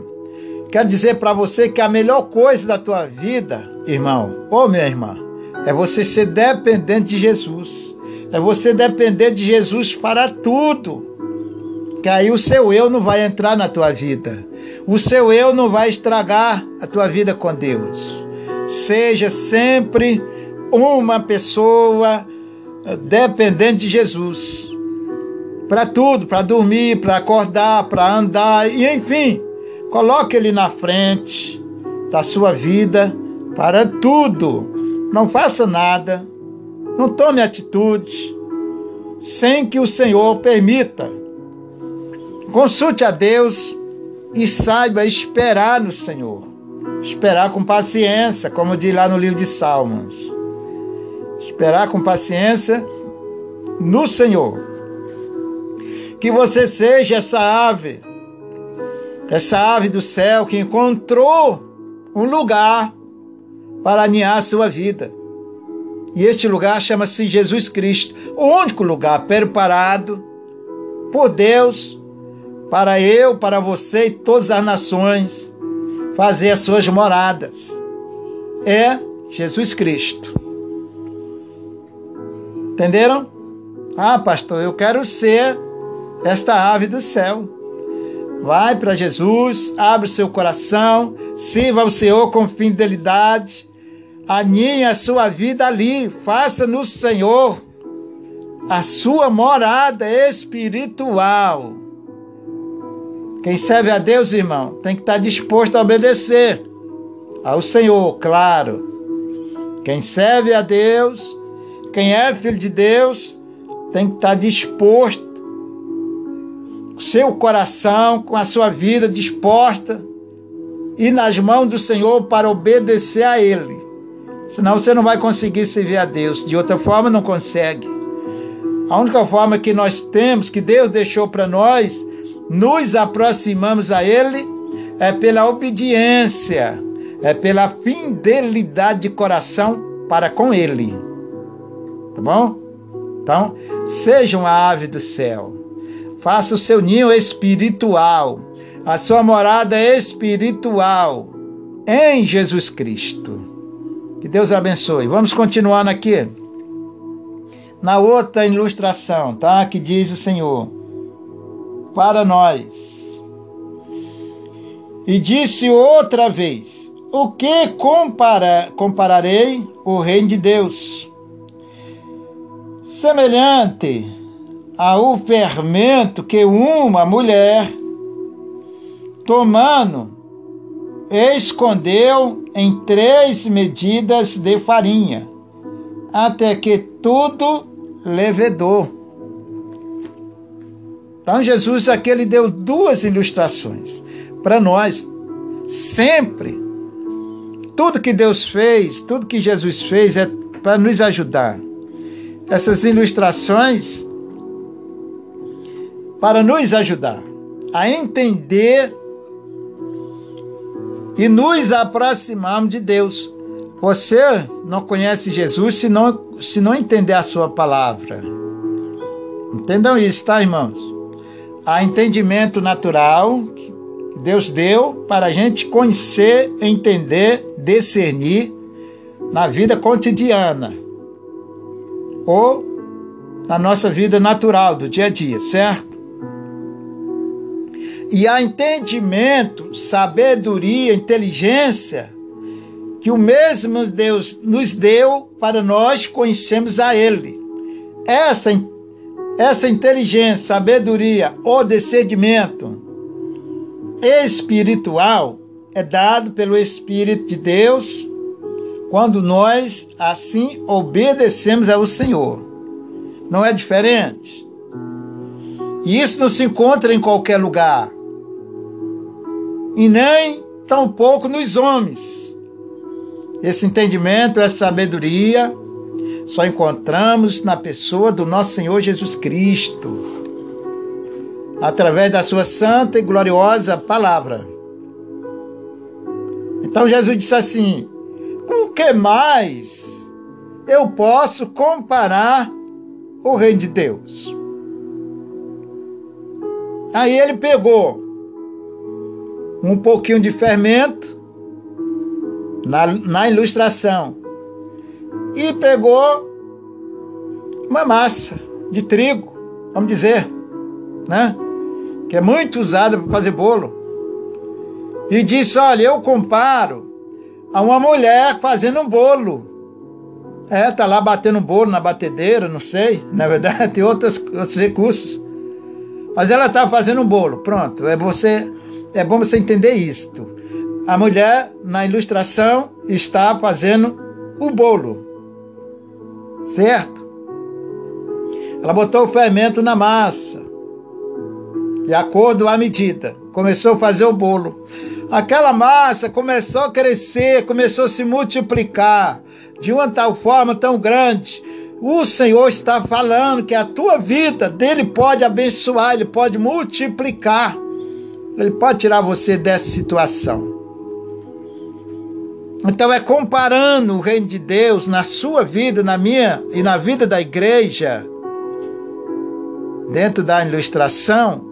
Quero 0.70 0.88
dizer 0.88 1.16
para 1.16 1.32
você 1.32 1.68
que 1.68 1.80
a 1.80 1.88
melhor 1.88 2.22
coisa 2.22 2.66
da 2.66 2.78
tua 2.78 3.06
vida, 3.06 3.68
irmão, 3.86 4.46
ou 4.50 4.68
minha 4.68 4.86
irmã, 4.86 5.16
é 5.64 5.72
você 5.72 6.04
ser 6.04 6.26
dependente 6.26 7.08
de 7.08 7.18
Jesus. 7.18 7.96
É 8.32 8.40
você 8.40 8.74
depender 8.74 9.30
de 9.30 9.44
Jesus 9.44 9.94
para 9.94 10.28
tudo. 10.28 11.06
Que 12.02 12.08
aí 12.08 12.30
o 12.30 12.38
seu 12.38 12.72
eu 12.72 12.90
não 12.90 13.00
vai 13.00 13.24
entrar 13.24 13.56
na 13.56 13.68
tua 13.68 13.92
vida. 13.92 14.44
O 14.86 14.98
seu 14.98 15.32
eu 15.32 15.54
não 15.54 15.68
vai 15.68 15.88
estragar 15.88 16.66
a 16.80 16.86
tua 16.86 17.08
vida 17.08 17.34
com 17.34 17.54
Deus. 17.54 18.26
Seja 18.66 19.30
sempre 19.30 20.22
uma 20.72 21.20
pessoa 21.20 22.26
dependente 23.08 23.78
de 23.80 23.88
Jesus. 23.88 24.70
Para 25.70 25.86
tudo, 25.86 26.26
para 26.26 26.42
dormir, 26.42 27.00
para 27.00 27.18
acordar, 27.18 27.84
para 27.84 28.12
andar, 28.12 28.68
e 28.68 28.84
enfim, 28.92 29.40
coloque 29.88 30.34
ele 30.34 30.50
na 30.50 30.68
frente 30.68 31.62
da 32.10 32.24
sua 32.24 32.52
vida 32.52 33.14
para 33.54 33.86
tudo. 33.86 34.68
Não 35.12 35.28
faça 35.28 35.68
nada, 35.68 36.26
não 36.98 37.08
tome 37.08 37.40
atitude 37.40 38.36
sem 39.20 39.64
que 39.64 39.78
o 39.78 39.86
Senhor 39.86 40.40
permita. 40.40 41.08
Consulte 42.50 43.04
a 43.04 43.12
Deus 43.12 43.72
e 44.34 44.48
saiba 44.48 45.04
esperar 45.04 45.80
no 45.80 45.92
Senhor. 45.92 46.42
Esperar 47.00 47.52
com 47.52 47.62
paciência, 47.62 48.50
como 48.50 48.76
diz 48.76 48.92
lá 48.92 49.08
no 49.08 49.16
livro 49.16 49.38
de 49.38 49.46
Salmos. 49.46 50.34
Esperar 51.38 51.88
com 51.90 52.00
paciência 52.00 52.84
no 53.78 54.08
Senhor. 54.08 54.69
Que 56.20 56.30
você 56.30 56.66
seja 56.66 57.16
essa 57.16 57.40
ave, 57.40 58.00
essa 59.28 59.58
ave 59.76 59.88
do 59.88 60.02
céu 60.02 60.44
que 60.44 60.58
encontrou 60.58 61.64
um 62.14 62.24
lugar 62.24 62.92
para 63.82 64.02
aninhar 64.02 64.36
a 64.36 64.42
sua 64.42 64.68
vida. 64.68 65.12
E 66.14 66.24
este 66.24 66.48
lugar 66.48 66.80
chama-se 66.80 67.26
Jesus 67.26 67.68
Cristo, 67.68 68.14
o 68.36 68.44
único 68.44 68.82
lugar 68.82 69.26
preparado 69.26 70.22
por 71.12 71.28
Deus 71.28 71.98
para 72.70 73.00
eu, 73.00 73.36
para 73.36 73.60
você 73.60 74.06
e 74.06 74.10
todas 74.10 74.50
as 74.50 74.64
nações 74.64 75.50
fazer 76.16 76.50
as 76.50 76.60
suas 76.60 76.86
moradas. 76.88 77.70
É 78.64 78.98
Jesus 79.30 79.72
Cristo. 79.72 80.34
Entenderam? 82.72 83.26
Ah, 83.96 84.18
pastor, 84.18 84.62
eu 84.62 84.72
quero 84.72 85.04
ser 85.04 85.58
esta 86.24 86.72
ave 86.72 86.86
do 86.86 87.00
céu. 87.00 87.48
Vai 88.42 88.76
para 88.76 88.94
Jesus, 88.94 89.72
abre 89.76 90.06
o 90.06 90.10
seu 90.10 90.28
coração, 90.28 91.14
sirva 91.36 91.82
ao 91.82 91.90
Senhor 91.90 92.30
com 92.30 92.48
fidelidade, 92.48 93.68
aninhe 94.26 94.84
a 94.84 94.94
sua 94.94 95.28
vida 95.28 95.66
ali, 95.66 96.08
faça 96.24 96.66
no 96.66 96.84
Senhor 96.84 97.60
a 98.68 98.82
sua 98.82 99.28
morada 99.28 100.10
espiritual. 100.10 101.74
Quem 103.42 103.56
serve 103.56 103.90
a 103.90 103.98
Deus, 103.98 104.32
irmão, 104.32 104.74
tem 104.82 104.94
que 104.94 105.02
estar 105.02 105.18
disposto 105.18 105.76
a 105.76 105.80
obedecer 105.80 106.62
ao 107.42 107.62
Senhor, 107.62 108.18
claro. 108.18 108.88
Quem 109.84 110.00
serve 110.00 110.52
a 110.52 110.60
Deus, 110.60 111.36
quem 111.92 112.12
é 112.12 112.34
filho 112.34 112.58
de 112.58 112.68
Deus, 112.68 113.40
tem 113.92 114.08
que 114.08 114.16
estar 114.16 114.34
disposto, 114.34 115.29
seu 117.00 117.34
coração, 117.34 118.22
com 118.22 118.36
a 118.36 118.44
sua 118.44 118.68
vida 118.68 119.08
disposta 119.08 120.00
e 120.98 121.10
nas 121.10 121.38
mãos 121.38 121.66
do 121.66 121.78
Senhor 121.78 122.24
para 122.24 122.48
obedecer 122.48 123.22
a 123.22 123.40
Ele. 123.40 123.76
Senão 124.48 124.78
você 124.78 124.92
não 124.92 125.02
vai 125.02 125.16
conseguir 125.16 125.64
servir 125.64 125.96
a 125.96 126.04
Deus. 126.04 126.44
De 126.44 126.56
outra 126.56 126.76
forma, 126.76 127.08
não 127.08 127.22
consegue. 127.22 127.88
A 128.90 128.98
única 128.98 129.24
forma 129.26 129.58
que 129.58 129.72
nós 129.72 130.00
temos, 130.00 130.50
que 130.50 130.60
Deus 130.60 130.90
deixou 130.90 131.28
para 131.28 131.46
nós, 131.46 132.04
nos 132.50 132.96
aproximamos 132.96 133.92
a 133.92 134.02
Ele 134.02 134.44
é 134.98 135.12
pela 135.12 135.48
obediência, 135.48 136.82
é 137.22 137.32
pela 137.32 137.68
fidelidade 137.68 139.00
de 139.00 139.10
coração 139.10 140.06
para 140.08 140.28
com 140.28 140.52
Ele. 140.52 140.92
Tá 142.14 142.20
bom? 142.20 142.58
Então, 143.22 143.54
seja 143.86 144.36
uma 144.36 144.50
ave 144.50 144.86
do 144.88 144.98
céu. 144.98 145.59
Faça 146.20 146.54
o 146.54 146.58
seu 146.58 146.82
ninho 146.82 147.10
espiritual, 147.10 148.38
a 148.84 148.98
sua 148.98 149.22
morada 149.22 149.80
espiritual 149.80 151.28
em 151.86 152.24
Jesus 152.24 152.68
Cristo. 152.68 153.40
Que 154.20 154.28
Deus 154.28 154.52
abençoe. 154.52 155.08
Vamos 155.08 155.32
continuando 155.32 155.88
aqui. 155.88 156.28
Na 157.80 157.98
outra 157.98 158.46
ilustração, 158.46 159.34
tá? 159.34 159.64
Que 159.64 159.78
diz 159.78 160.10
o 160.10 160.16
Senhor 160.16 160.70
para 161.94 162.22
nós. 162.22 163.18
E 165.06 165.18
disse 165.18 165.70
outra 165.70 166.28
vez: 166.28 166.92
O 167.10 167.30
que 167.30 167.68
compara, 167.68 168.70
compararei 168.76 169.66
o 169.86 169.98
reino 169.98 170.28
de 170.28 170.36
Deus? 170.36 171.10
Semelhante 172.84 174.19
ao 174.80 175.18
fermento 175.18 176.22
que 176.22 176.42
uma 176.42 177.04
mulher, 177.04 177.70
tomando, 179.26 180.10
escondeu 181.36 182.46
em 182.54 182.80
três 182.86 183.44
medidas 183.44 184.38
de 184.38 184.58
farinha, 184.60 185.28
até 186.10 186.56
que 186.56 186.78
tudo 186.78 187.66
levedou. 188.06 188.88
Então 191.20 191.42
Jesus 191.42 191.86
aqui 191.86 192.08
ele 192.08 192.24
deu 192.24 192.50
duas 192.50 193.04
ilustrações 193.04 194.02
para 194.42 194.58
nós. 194.58 195.06
Sempre 195.68 196.58
tudo 197.76 198.00
que 198.00 198.14
Deus 198.14 198.48
fez, 198.48 199.02
tudo 199.02 199.26
que 199.26 199.42
Jesus 199.42 199.82
fez 199.82 200.16
é 200.16 200.26
para 200.62 200.78
nos 200.78 201.02
ajudar. 201.02 201.60
Essas 202.48 202.82
ilustrações 202.82 204.08
para 206.20 206.42
nos 206.42 206.72
ajudar 206.72 207.22
a 207.72 207.88
entender 207.88 208.94
e 211.16 211.28
nos 211.28 211.72
aproximarmos 211.72 212.70
de 212.70 212.80
Deus. 212.80 213.32
Você 213.80 214.18
não 214.64 214.82
conhece 214.82 215.30
Jesus 215.30 215.76
se 215.76 215.88
não, 215.88 216.36
se 216.40 216.60
não 216.60 216.74
entender 216.74 217.14
a 217.14 217.22
sua 217.22 217.48
palavra. 217.48 218.22
Entendam 219.54 219.96
isso, 219.96 220.24
tá, 220.24 220.40
irmãos? 220.40 221.00
a 221.64 221.82
entendimento 221.82 222.60
natural 222.60 223.44
que 223.54 223.72
Deus 224.22 224.50
deu 224.50 225.04
para 225.08 225.26
a 225.26 225.30
gente 225.30 225.66
conhecer, 225.66 226.52
entender, 226.60 227.54
discernir 227.58 228.52
na 229.32 229.46
vida 229.46 229.76
cotidiana 229.76 230.74
ou 232.26 232.64
na 233.46 233.58
nossa 233.58 233.90
vida 233.90 234.20
natural 234.20 234.74
do 234.74 234.88
dia 234.88 235.06
a 235.06 235.08
dia, 235.08 235.40
certo? 235.40 235.89
E 238.10 238.26
há 238.26 238.42
entendimento, 238.42 239.74
sabedoria, 239.74 240.92
inteligência 240.92 242.12
que 243.00 243.10
o 243.10 243.16
mesmo 243.16 243.86
Deus 243.86 244.38
nos 244.42 244.74
deu 244.74 245.30
para 245.40 245.62
nós 245.62 246.06
conhecermos 246.06 246.78
a 246.78 246.94
Ele. 246.94 247.40
Essa 248.06 248.50
essa 249.38 249.66
inteligência, 249.68 250.48
sabedoria 250.48 251.34
ou 251.42 251.64
discernimento 251.64 252.82
espiritual 254.02 255.38
é 255.74 255.82
dado 255.82 256.32
pelo 256.32 256.58
Espírito 256.58 257.26
de 257.26 257.36
Deus 257.36 258.06
quando 258.90 259.22
nós 259.22 259.88
assim 259.98 260.62
obedecemos 260.66 261.70
ao 261.70 261.86
Senhor. 261.86 262.38
Não 263.30 263.42
é 263.42 263.52
diferente? 263.52 264.46
E 265.86 265.98
isso 265.98 266.20
não 266.20 266.28
se 266.28 266.44
encontra 266.44 266.92
em 266.92 267.00
qualquer 267.00 267.38
lugar. 267.38 267.88
E 269.76 269.88
nem 269.88 270.44
tampouco 270.66 271.28
nos 271.28 271.56
homens. 271.56 272.36
Esse 273.42 273.66
entendimento, 273.66 274.40
essa 274.40 274.56
sabedoria 274.56 275.54
só 276.26 276.44
encontramos 276.44 277.42
na 277.42 277.56
pessoa 277.56 278.12
do 278.12 278.24
nosso 278.24 278.52
Senhor 278.52 278.80
Jesus 278.80 279.14
Cristo, 279.14 280.04
através 281.60 282.12
da 282.12 282.22
sua 282.22 282.44
santa 282.44 282.98
e 282.98 283.02
gloriosa 283.02 283.76
palavra. 283.76 284.46
Então 286.62 286.86
Jesus 286.86 287.16
disse 287.16 287.34
assim: 287.34 287.88
com 288.46 288.68
que 288.68 288.92
mais 288.92 290.10
eu 290.68 290.88
posso 290.88 291.46
comparar 291.46 292.50
o 293.24 293.36
reino 293.36 293.58
de 293.58 293.68
Deus? 293.68 294.34
Aí 296.92 297.18
ele 297.18 297.34
pegou 297.34 298.09
um 299.62 299.76
pouquinho 299.76 300.20
de 300.20 300.32
fermento 300.32 301.18
na, 302.66 302.86
na 302.86 303.28
ilustração 303.28 304.16
e 305.34 305.52
pegou 305.52 306.28
uma 307.68 307.84
massa 307.84 308.36
de 308.70 308.82
trigo, 308.82 309.32
vamos 309.72 309.88
dizer, 309.88 310.26
né? 311.08 311.36
Que 312.08 312.16
é 312.16 312.20
muito 312.20 312.58
usada 312.60 312.98
para 312.98 313.10
fazer 313.10 313.30
bolo. 313.30 313.80
E 315.10 315.22
disse: 315.22 315.58
Olha, 315.58 315.84
eu 315.84 316.00
comparo 316.00 316.90
a 317.52 317.60
uma 317.60 317.78
mulher 317.78 318.38
fazendo 318.40 318.80
um 318.80 318.88
bolo. 318.88 319.48
É, 320.48 320.70
tá 320.72 320.84
lá 320.86 321.00
batendo 321.00 321.40
bolo 321.40 321.70
na 321.70 321.78
batedeira, 321.78 322.48
não 322.48 322.58
sei. 322.58 323.04
Na 323.12 323.28
verdade, 323.28 323.68
tem 323.68 323.84
outros, 323.84 324.18
outros 324.18 324.56
recursos. 324.56 325.20
Mas 326.14 326.30
ela 326.30 326.48
tá 326.48 326.68
fazendo 326.68 327.00
um 327.00 327.06
bolo. 327.06 327.38
Pronto. 327.38 327.86
É 327.86 327.96
você. 327.96 328.52
É 328.92 329.04
bom 329.04 329.18
você 329.18 329.36
entender 329.38 329.72
isto. 329.72 330.26
A 330.86 330.98
mulher, 330.98 331.52
na 331.64 331.86
ilustração, 331.86 332.70
está 332.88 333.38
fazendo 333.38 333.96
o 334.40 334.50
bolo. 334.50 335.06
Certo? 336.42 337.00
Ela 338.62 338.72
botou 338.72 339.04
o 339.04 339.12
fermento 339.12 339.62
na 339.62 339.76
massa. 339.76 340.42
De 341.86 341.94
acordo 341.94 342.48
à 342.48 342.58
medida. 342.58 343.16
Começou 343.32 343.74
a 343.74 343.78
fazer 343.78 344.04
o 344.04 344.12
bolo. 344.12 344.66
Aquela 345.10 345.52
massa 345.52 346.08
começou 346.08 346.62
a 346.62 346.70
crescer, 346.70 347.46
começou 347.46 347.84
a 347.84 347.88
se 347.88 348.04
multiplicar 348.04 349.20
de 349.60 349.72
uma 349.72 349.88
tal 349.88 350.16
forma 350.16 350.54
tão 350.54 350.78
grande. 350.78 351.42
O 351.80 352.04
Senhor 352.04 352.48
está 352.48 352.82
falando 352.82 353.44
que 353.44 353.54
a 353.54 353.64
tua 353.64 353.98
vida 353.98 354.50
dele 354.50 354.84
pode 354.84 355.24
abençoar, 355.24 355.94
ele 355.94 356.04
pode 356.04 356.38
multiplicar. 356.38 357.56
Ele 358.36 358.50
pode 358.52 358.78
tirar 358.78 359.00
você 359.00 359.36
dessa 359.36 359.66
situação. 359.66 360.58
Então 362.66 362.92
é 362.92 363.00
comparando 363.00 363.94
o 363.94 364.00
reino 364.00 364.26
de 364.26 364.38
Deus 364.38 364.86
na 364.86 365.02
sua 365.02 365.42
vida, 365.42 365.82
na 365.82 365.96
minha 365.96 366.42
e 366.52 366.62
na 366.62 366.76
vida 366.76 367.06
da 367.06 367.20
igreja, 367.20 368.04
dentro 369.90 370.22
da 370.22 370.44
ilustração, 370.44 371.44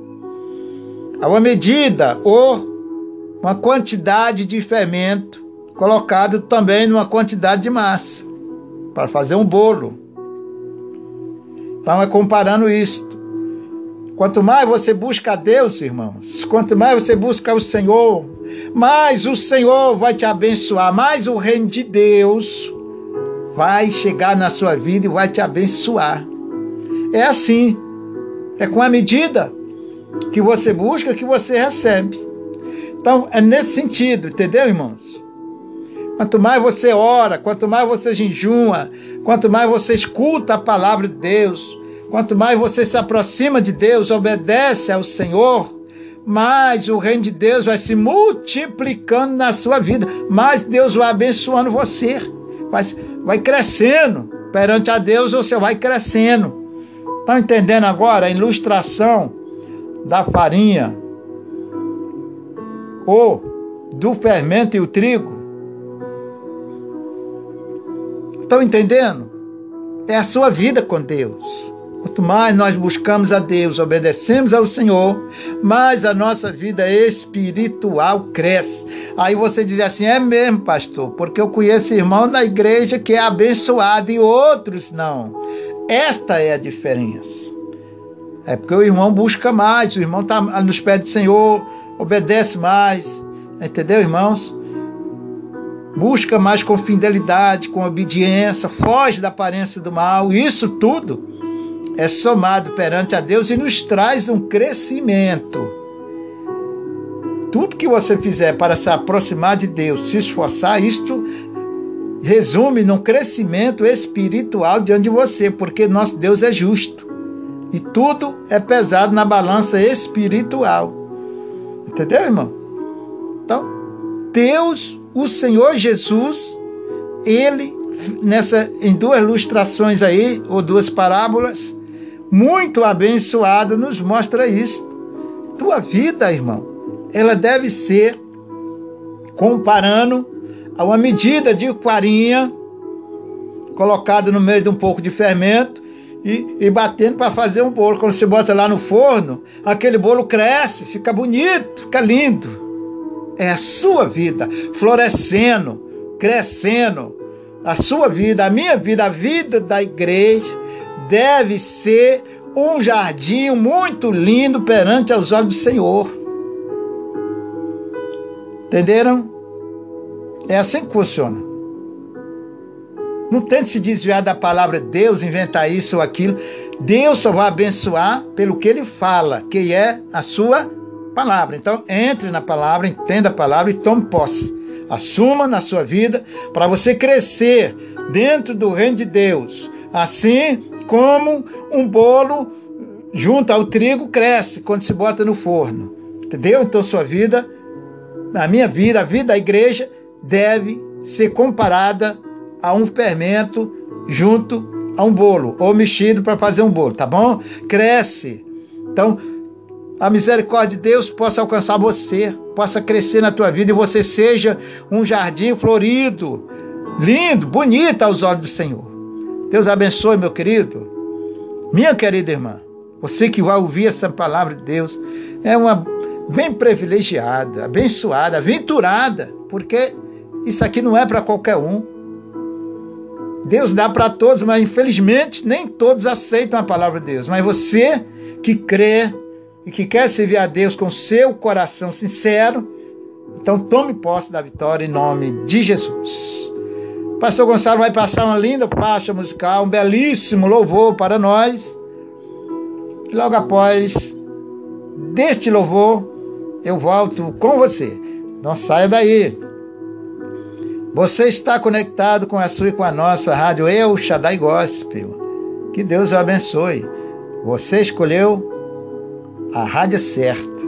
a 1.20 1.26
uma 1.26 1.40
medida 1.40 2.18
ou 2.22 2.68
uma 3.42 3.54
quantidade 3.54 4.44
de 4.44 4.60
fermento 4.60 5.42
colocado 5.74 6.40
também 6.40 6.86
numa 6.86 7.06
quantidade 7.06 7.62
de 7.62 7.70
massa 7.70 8.24
para 8.92 9.08
fazer 9.08 9.36
um 9.36 9.44
bolo. 9.44 9.98
Então 11.80 12.02
é 12.02 12.06
comparando 12.06 12.68
isto. 12.68 13.07
Quanto 14.18 14.42
mais 14.42 14.68
você 14.68 14.92
busca 14.92 15.34
a 15.34 15.36
Deus, 15.36 15.80
irmãos, 15.80 16.44
quanto 16.44 16.76
mais 16.76 17.00
você 17.00 17.14
busca 17.14 17.54
o 17.54 17.60
Senhor, 17.60 18.24
mais 18.74 19.26
o 19.26 19.36
Senhor 19.36 19.96
vai 19.96 20.12
te 20.12 20.24
abençoar, 20.24 20.92
mais 20.92 21.28
o 21.28 21.36
reino 21.36 21.66
de 21.68 21.84
Deus 21.84 22.74
vai 23.54 23.92
chegar 23.92 24.36
na 24.36 24.50
sua 24.50 24.74
vida 24.74 25.06
e 25.06 25.08
vai 25.08 25.28
te 25.28 25.40
abençoar. 25.40 26.26
É 27.12 27.22
assim. 27.22 27.76
É 28.58 28.66
com 28.66 28.82
a 28.82 28.88
medida 28.88 29.52
que 30.32 30.42
você 30.42 30.72
busca 30.72 31.14
que 31.14 31.24
você 31.24 31.56
recebe. 31.56 32.18
Então, 33.00 33.28
é 33.30 33.40
nesse 33.40 33.76
sentido, 33.76 34.30
entendeu, 34.30 34.66
irmãos? 34.66 35.22
Quanto 36.16 36.40
mais 36.40 36.60
você 36.60 36.92
ora, 36.92 37.38
quanto 37.38 37.68
mais 37.68 37.86
você 37.86 38.12
jejuma, 38.12 38.90
quanto 39.22 39.48
mais 39.48 39.70
você 39.70 39.94
escuta 39.94 40.54
a 40.54 40.58
palavra 40.58 41.06
de 41.06 41.14
Deus, 41.14 41.78
quanto 42.10 42.36
mais 42.36 42.58
você 42.58 42.84
se 42.84 42.96
aproxima 42.96 43.60
de 43.60 43.72
Deus, 43.72 44.10
obedece 44.10 44.90
ao 44.92 45.04
Senhor, 45.04 45.78
mais 46.24 46.88
o 46.88 46.98
reino 46.98 47.22
de 47.22 47.30
Deus 47.30 47.64
vai 47.64 47.78
se 47.78 47.94
multiplicando 47.94 49.34
na 49.34 49.52
sua 49.52 49.78
vida, 49.78 50.06
mais 50.28 50.62
Deus 50.62 50.94
vai 50.94 51.08
abençoando 51.10 51.70
você, 51.70 52.20
vai, 52.70 52.82
vai 53.24 53.38
crescendo. 53.38 54.36
Perante 54.52 54.90
a 54.90 54.98
Deus 54.98 55.32
você 55.32 55.58
vai 55.58 55.74
crescendo. 55.74 56.68
Estão 57.20 57.38
entendendo 57.38 57.84
agora 57.84 58.26
a 58.26 58.30
ilustração 58.30 59.32
da 60.04 60.24
farinha 60.24 60.96
ou 63.06 63.88
do 63.92 64.14
fermento 64.14 64.76
e 64.76 64.80
o 64.80 64.86
trigo? 64.86 65.36
Estão 68.42 68.62
entendendo? 68.62 69.30
É 70.06 70.16
a 70.16 70.22
sua 70.22 70.48
vida 70.48 70.80
com 70.80 71.02
Deus. 71.02 71.77
Quanto 72.02 72.22
mais 72.22 72.56
nós 72.56 72.76
buscamos 72.76 73.32
a 73.32 73.40
Deus, 73.40 73.78
obedecemos 73.78 74.54
ao 74.54 74.66
Senhor, 74.66 75.20
mais 75.62 76.04
a 76.04 76.14
nossa 76.14 76.52
vida 76.52 76.88
espiritual 76.88 78.28
cresce. 78.32 78.86
Aí 79.16 79.34
você 79.34 79.64
diz 79.64 79.80
assim: 79.80 80.06
é 80.06 80.20
mesmo, 80.20 80.60
pastor, 80.60 81.10
porque 81.10 81.40
eu 81.40 81.48
conheço 81.48 81.94
irmão 81.94 82.28
da 82.28 82.44
igreja 82.44 82.98
que 82.98 83.14
é 83.14 83.18
abençoado 83.18 84.12
e 84.12 84.18
outros 84.18 84.92
não. 84.92 85.42
Esta 85.88 86.38
é 86.40 86.52
a 86.52 86.58
diferença. 86.58 87.52
É 88.44 88.56
porque 88.56 88.74
o 88.74 88.82
irmão 88.82 89.12
busca 89.12 89.50
mais, 89.52 89.96
o 89.96 90.00
irmão 90.00 90.20
está 90.20 90.40
nos 90.40 90.78
pés 90.78 91.00
do 91.00 91.08
Senhor, 91.08 91.66
obedece 91.98 92.56
mais. 92.56 93.24
Entendeu, 93.60 94.00
irmãos? 94.00 94.54
Busca 95.96 96.38
mais 96.38 96.62
com 96.62 96.78
fidelidade, 96.78 97.68
com 97.68 97.84
obediência, 97.84 98.68
foge 98.68 99.20
da 99.20 99.28
aparência 99.28 99.80
do 99.80 99.90
mal. 99.90 100.32
Isso 100.32 100.68
tudo 100.68 101.37
é 101.98 102.06
somado 102.06 102.74
perante 102.74 103.16
a 103.16 103.20
Deus 103.20 103.50
e 103.50 103.56
nos 103.56 103.82
traz 103.82 104.28
um 104.28 104.38
crescimento. 104.38 105.68
Tudo 107.50 107.76
que 107.76 107.88
você 107.88 108.16
fizer 108.16 108.56
para 108.56 108.76
se 108.76 108.88
aproximar 108.88 109.56
de 109.56 109.66
Deus, 109.66 110.10
se 110.10 110.18
esforçar, 110.18 110.80
isto 110.80 111.24
resume 112.22 112.84
num 112.84 112.98
crescimento 112.98 113.84
espiritual 113.84 114.80
diante 114.80 115.02
de 115.02 115.08
você, 115.10 115.50
porque 115.50 115.88
nosso 115.88 116.16
Deus 116.16 116.40
é 116.44 116.52
justo. 116.52 117.04
E 117.72 117.80
tudo 117.80 118.44
é 118.48 118.60
pesado 118.60 119.12
na 119.12 119.24
balança 119.24 119.82
espiritual. 119.82 120.94
Entendeu, 121.88 122.22
irmão? 122.22 122.52
Então, 123.44 123.68
Deus, 124.32 125.00
o 125.12 125.26
Senhor 125.26 125.74
Jesus, 125.74 126.56
ele 127.24 127.76
nessa 128.22 128.70
em 128.80 128.94
duas 128.94 129.18
ilustrações 129.18 130.00
aí 130.00 130.40
ou 130.48 130.62
duas 130.62 130.88
parábolas, 130.88 131.76
muito 132.30 132.84
abençoado, 132.84 133.76
nos 133.76 134.00
mostra 134.00 134.46
isso. 134.46 134.86
Tua 135.58 135.80
vida, 135.80 136.32
irmão, 136.32 136.66
ela 137.12 137.34
deve 137.34 137.70
ser 137.70 138.18
comparando 139.36 140.26
a 140.76 140.84
uma 140.84 140.98
medida 140.98 141.54
de 141.54 141.72
farinha 141.82 142.52
colocada 143.74 144.30
no 144.30 144.40
meio 144.40 144.60
de 144.60 144.68
um 144.68 144.74
pouco 144.74 145.00
de 145.00 145.10
fermento 145.10 145.80
e, 146.24 146.56
e 146.60 146.70
batendo 146.70 147.16
para 147.16 147.30
fazer 147.30 147.62
um 147.62 147.70
bolo. 147.70 147.98
Quando 147.98 148.12
você 148.12 148.26
bota 148.26 148.52
lá 148.52 148.68
no 148.68 148.78
forno, 148.78 149.42
aquele 149.64 149.96
bolo 149.96 150.26
cresce, 150.26 150.84
fica 150.84 151.12
bonito, 151.12 151.82
fica 151.82 152.00
lindo. 152.00 152.66
É 153.38 153.50
a 153.50 153.56
sua 153.56 154.04
vida 154.04 154.48
florescendo, 154.74 156.16
crescendo. 156.18 157.16
A 157.64 157.74
sua 157.74 158.08
vida, 158.08 158.46
a 158.46 158.50
minha 158.50 158.76
vida, 158.76 159.04
a 159.04 159.08
vida 159.08 159.60
da 159.60 159.82
igreja 159.82 160.56
deve 161.08 161.58
ser 161.58 162.22
um 162.56 162.82
jardim 162.82 163.50
muito 163.50 164.10
lindo 164.10 164.62
perante 164.62 165.12
os 165.12 165.32
olhos 165.32 165.48
do 165.48 165.54
Senhor. 165.54 166.10
Entenderam? 168.66 169.30
É 170.48 170.58
assim 170.58 170.84
que 170.84 170.92
funciona. 170.92 171.48
Não 173.30 173.42
tente 173.42 173.68
se 173.68 173.78
desviar 173.78 174.22
da 174.22 174.34
palavra 174.34 174.80
de 174.80 174.86
Deus, 174.86 175.22
inventar 175.22 175.70
isso 175.70 175.96
ou 175.96 176.02
aquilo. 176.02 176.38
Deus 176.80 177.18
só 177.18 177.30
vai 177.30 177.48
abençoar 177.48 178.22
pelo 178.34 178.56
que 178.56 178.68
ele 178.68 178.84
fala, 178.84 179.42
que 179.50 179.72
é 179.72 180.00
a 180.12 180.22
sua 180.22 180.70
palavra. 181.14 181.56
Então, 181.56 181.84
entre 181.88 182.30
na 182.30 182.40
palavra, 182.40 182.88
entenda 182.88 183.28
a 183.28 183.32
palavra 183.32 183.70
e 183.70 183.74
tome 183.74 184.06
posse. 184.06 184.56
Assuma 184.88 185.46
na 185.46 185.60
sua 185.60 185.84
vida 185.84 186.24
para 186.52 186.66
você 186.66 186.94
crescer 186.94 187.74
dentro 188.10 188.54
do 188.54 188.70
reino 188.70 188.96
de 188.96 189.04
Deus. 189.04 189.70
Assim 189.92 190.67
como 190.88 191.44
um 191.70 191.86
bolo 191.86 192.50
junto 193.12 193.52
ao 193.52 193.66
trigo 193.66 194.08
cresce 194.08 194.62
quando 194.62 194.82
se 194.82 194.92
bota 194.92 195.24
no 195.24 195.34
forno. 195.34 195.94
Entendeu? 196.24 196.62
Então, 196.62 196.82
sua 196.82 197.04
vida, 197.04 197.48
a 198.34 198.48
minha 198.48 198.66
vida, 198.66 199.00
a 199.00 199.04
vida 199.04 199.28
da 199.28 199.38
igreja, 199.38 199.88
deve 200.22 200.82
ser 201.04 201.30
comparada 201.30 202.18
a 202.60 202.74
um 202.74 202.86
fermento 202.86 203.72
junto 204.08 204.66
a 204.96 205.04
um 205.04 205.12
bolo, 205.12 205.54
ou 205.60 205.72
mexido 205.72 206.22
para 206.22 206.36
fazer 206.36 206.62
um 206.62 206.70
bolo, 206.70 206.94
tá 206.94 207.06
bom? 207.06 207.40
Cresce. 207.68 208.44
Então, 208.90 209.18
a 210.00 210.10
misericórdia 210.10 210.76
de 210.76 210.82
Deus 210.82 211.08
possa 211.08 211.40
alcançar 211.40 211.76
você, 211.76 212.34
possa 212.56 212.80
crescer 212.80 213.20
na 213.20 213.30
tua 213.30 213.50
vida 213.50 213.70
e 213.70 213.74
você 213.74 214.02
seja 214.02 214.58
um 214.90 215.04
jardim 215.04 215.54
florido, 215.54 216.48
lindo, 216.98 217.46
bonito 217.46 218.02
aos 218.02 218.22
olhos 218.22 218.42
do 218.42 218.48
Senhor. 218.48 218.87
Deus 219.50 219.66
abençoe, 219.66 220.16
meu 220.16 220.30
querido. 220.30 220.86
Minha 221.72 221.94
querida 221.94 222.32
irmã, 222.32 222.60
você 223.00 223.28
que 223.28 223.42
vai 223.42 223.56
ouvir 223.56 223.86
essa 223.86 224.08
palavra 224.08 224.54
de 224.54 224.62
Deus, 224.62 224.98
é 225.42 225.56
uma 225.56 225.84
bem 226.28 226.52
privilegiada, 226.52 227.64
abençoada, 227.64 228.38
aventurada, 228.38 229.32
porque 229.48 229.94
isso 230.44 230.64
aqui 230.64 230.82
não 230.82 230.96
é 230.96 231.06
para 231.06 231.22
qualquer 231.22 231.56
um. 231.56 231.82
Deus 233.46 233.72
dá 233.72 233.88
para 233.88 234.10
todos, 234.10 234.42
mas 234.42 234.62
infelizmente 234.62 235.46
nem 235.46 235.66
todos 235.66 236.06
aceitam 236.06 236.60
a 236.60 236.62
palavra 236.62 237.00
de 237.00 237.06
Deus. 237.06 237.28
Mas 237.28 237.42
você 237.42 238.04
que 238.42 238.54
crê 238.54 239.12
e 239.64 239.70
que 239.70 239.86
quer 239.86 240.08
servir 240.08 240.36
a 240.36 240.46
Deus 240.46 240.76
com 240.76 240.90
seu 240.90 241.32
coração 241.34 241.92
sincero, 241.92 242.68
então 243.40 243.58
tome 243.58 243.94
posse 243.94 244.30
da 244.30 244.42
vitória 244.42 244.84
em 244.84 244.88
nome 244.88 245.44
de 245.46 245.62
Jesus. 245.62 246.52
Pastor 247.20 247.46
Gonçalo 247.46 247.80
vai 247.80 247.90
passar 247.90 248.26
uma 248.26 248.38
linda 248.38 248.68
faixa 248.68 249.12
musical, 249.12 249.64
um 249.64 249.68
belíssimo 249.68 250.46
louvor 250.46 250.94
para 250.94 251.18
nós. 251.18 251.76
E 253.10 253.14
logo 253.14 253.34
após 253.34 254.16
deste 255.14 255.50
louvor, 255.50 256.08
eu 256.64 256.78
volto 256.78 257.34
com 257.40 257.58
você. 257.58 258.00
Não 258.40 258.54
saia 258.54 258.86
daí. 258.86 259.36
Você 260.94 261.24
está 261.24 261.58
conectado 261.58 262.24
com 262.24 262.38
a 262.38 262.48
sua 262.48 262.68
e 262.68 262.72
com 262.72 262.84
a 262.84 262.92
nossa 262.92 263.34
rádio 263.34 263.68
Eu 263.68 263.96
Shaddai 263.96 264.36
Gospel. 264.36 265.70
Que 265.72 265.82
Deus 265.82 266.12
o 266.12 266.16
abençoe. 266.16 266.88
Você 267.44 267.80
escolheu 267.80 268.48
a 269.54 269.64
rádio 269.64 269.98
certa. 269.98 270.58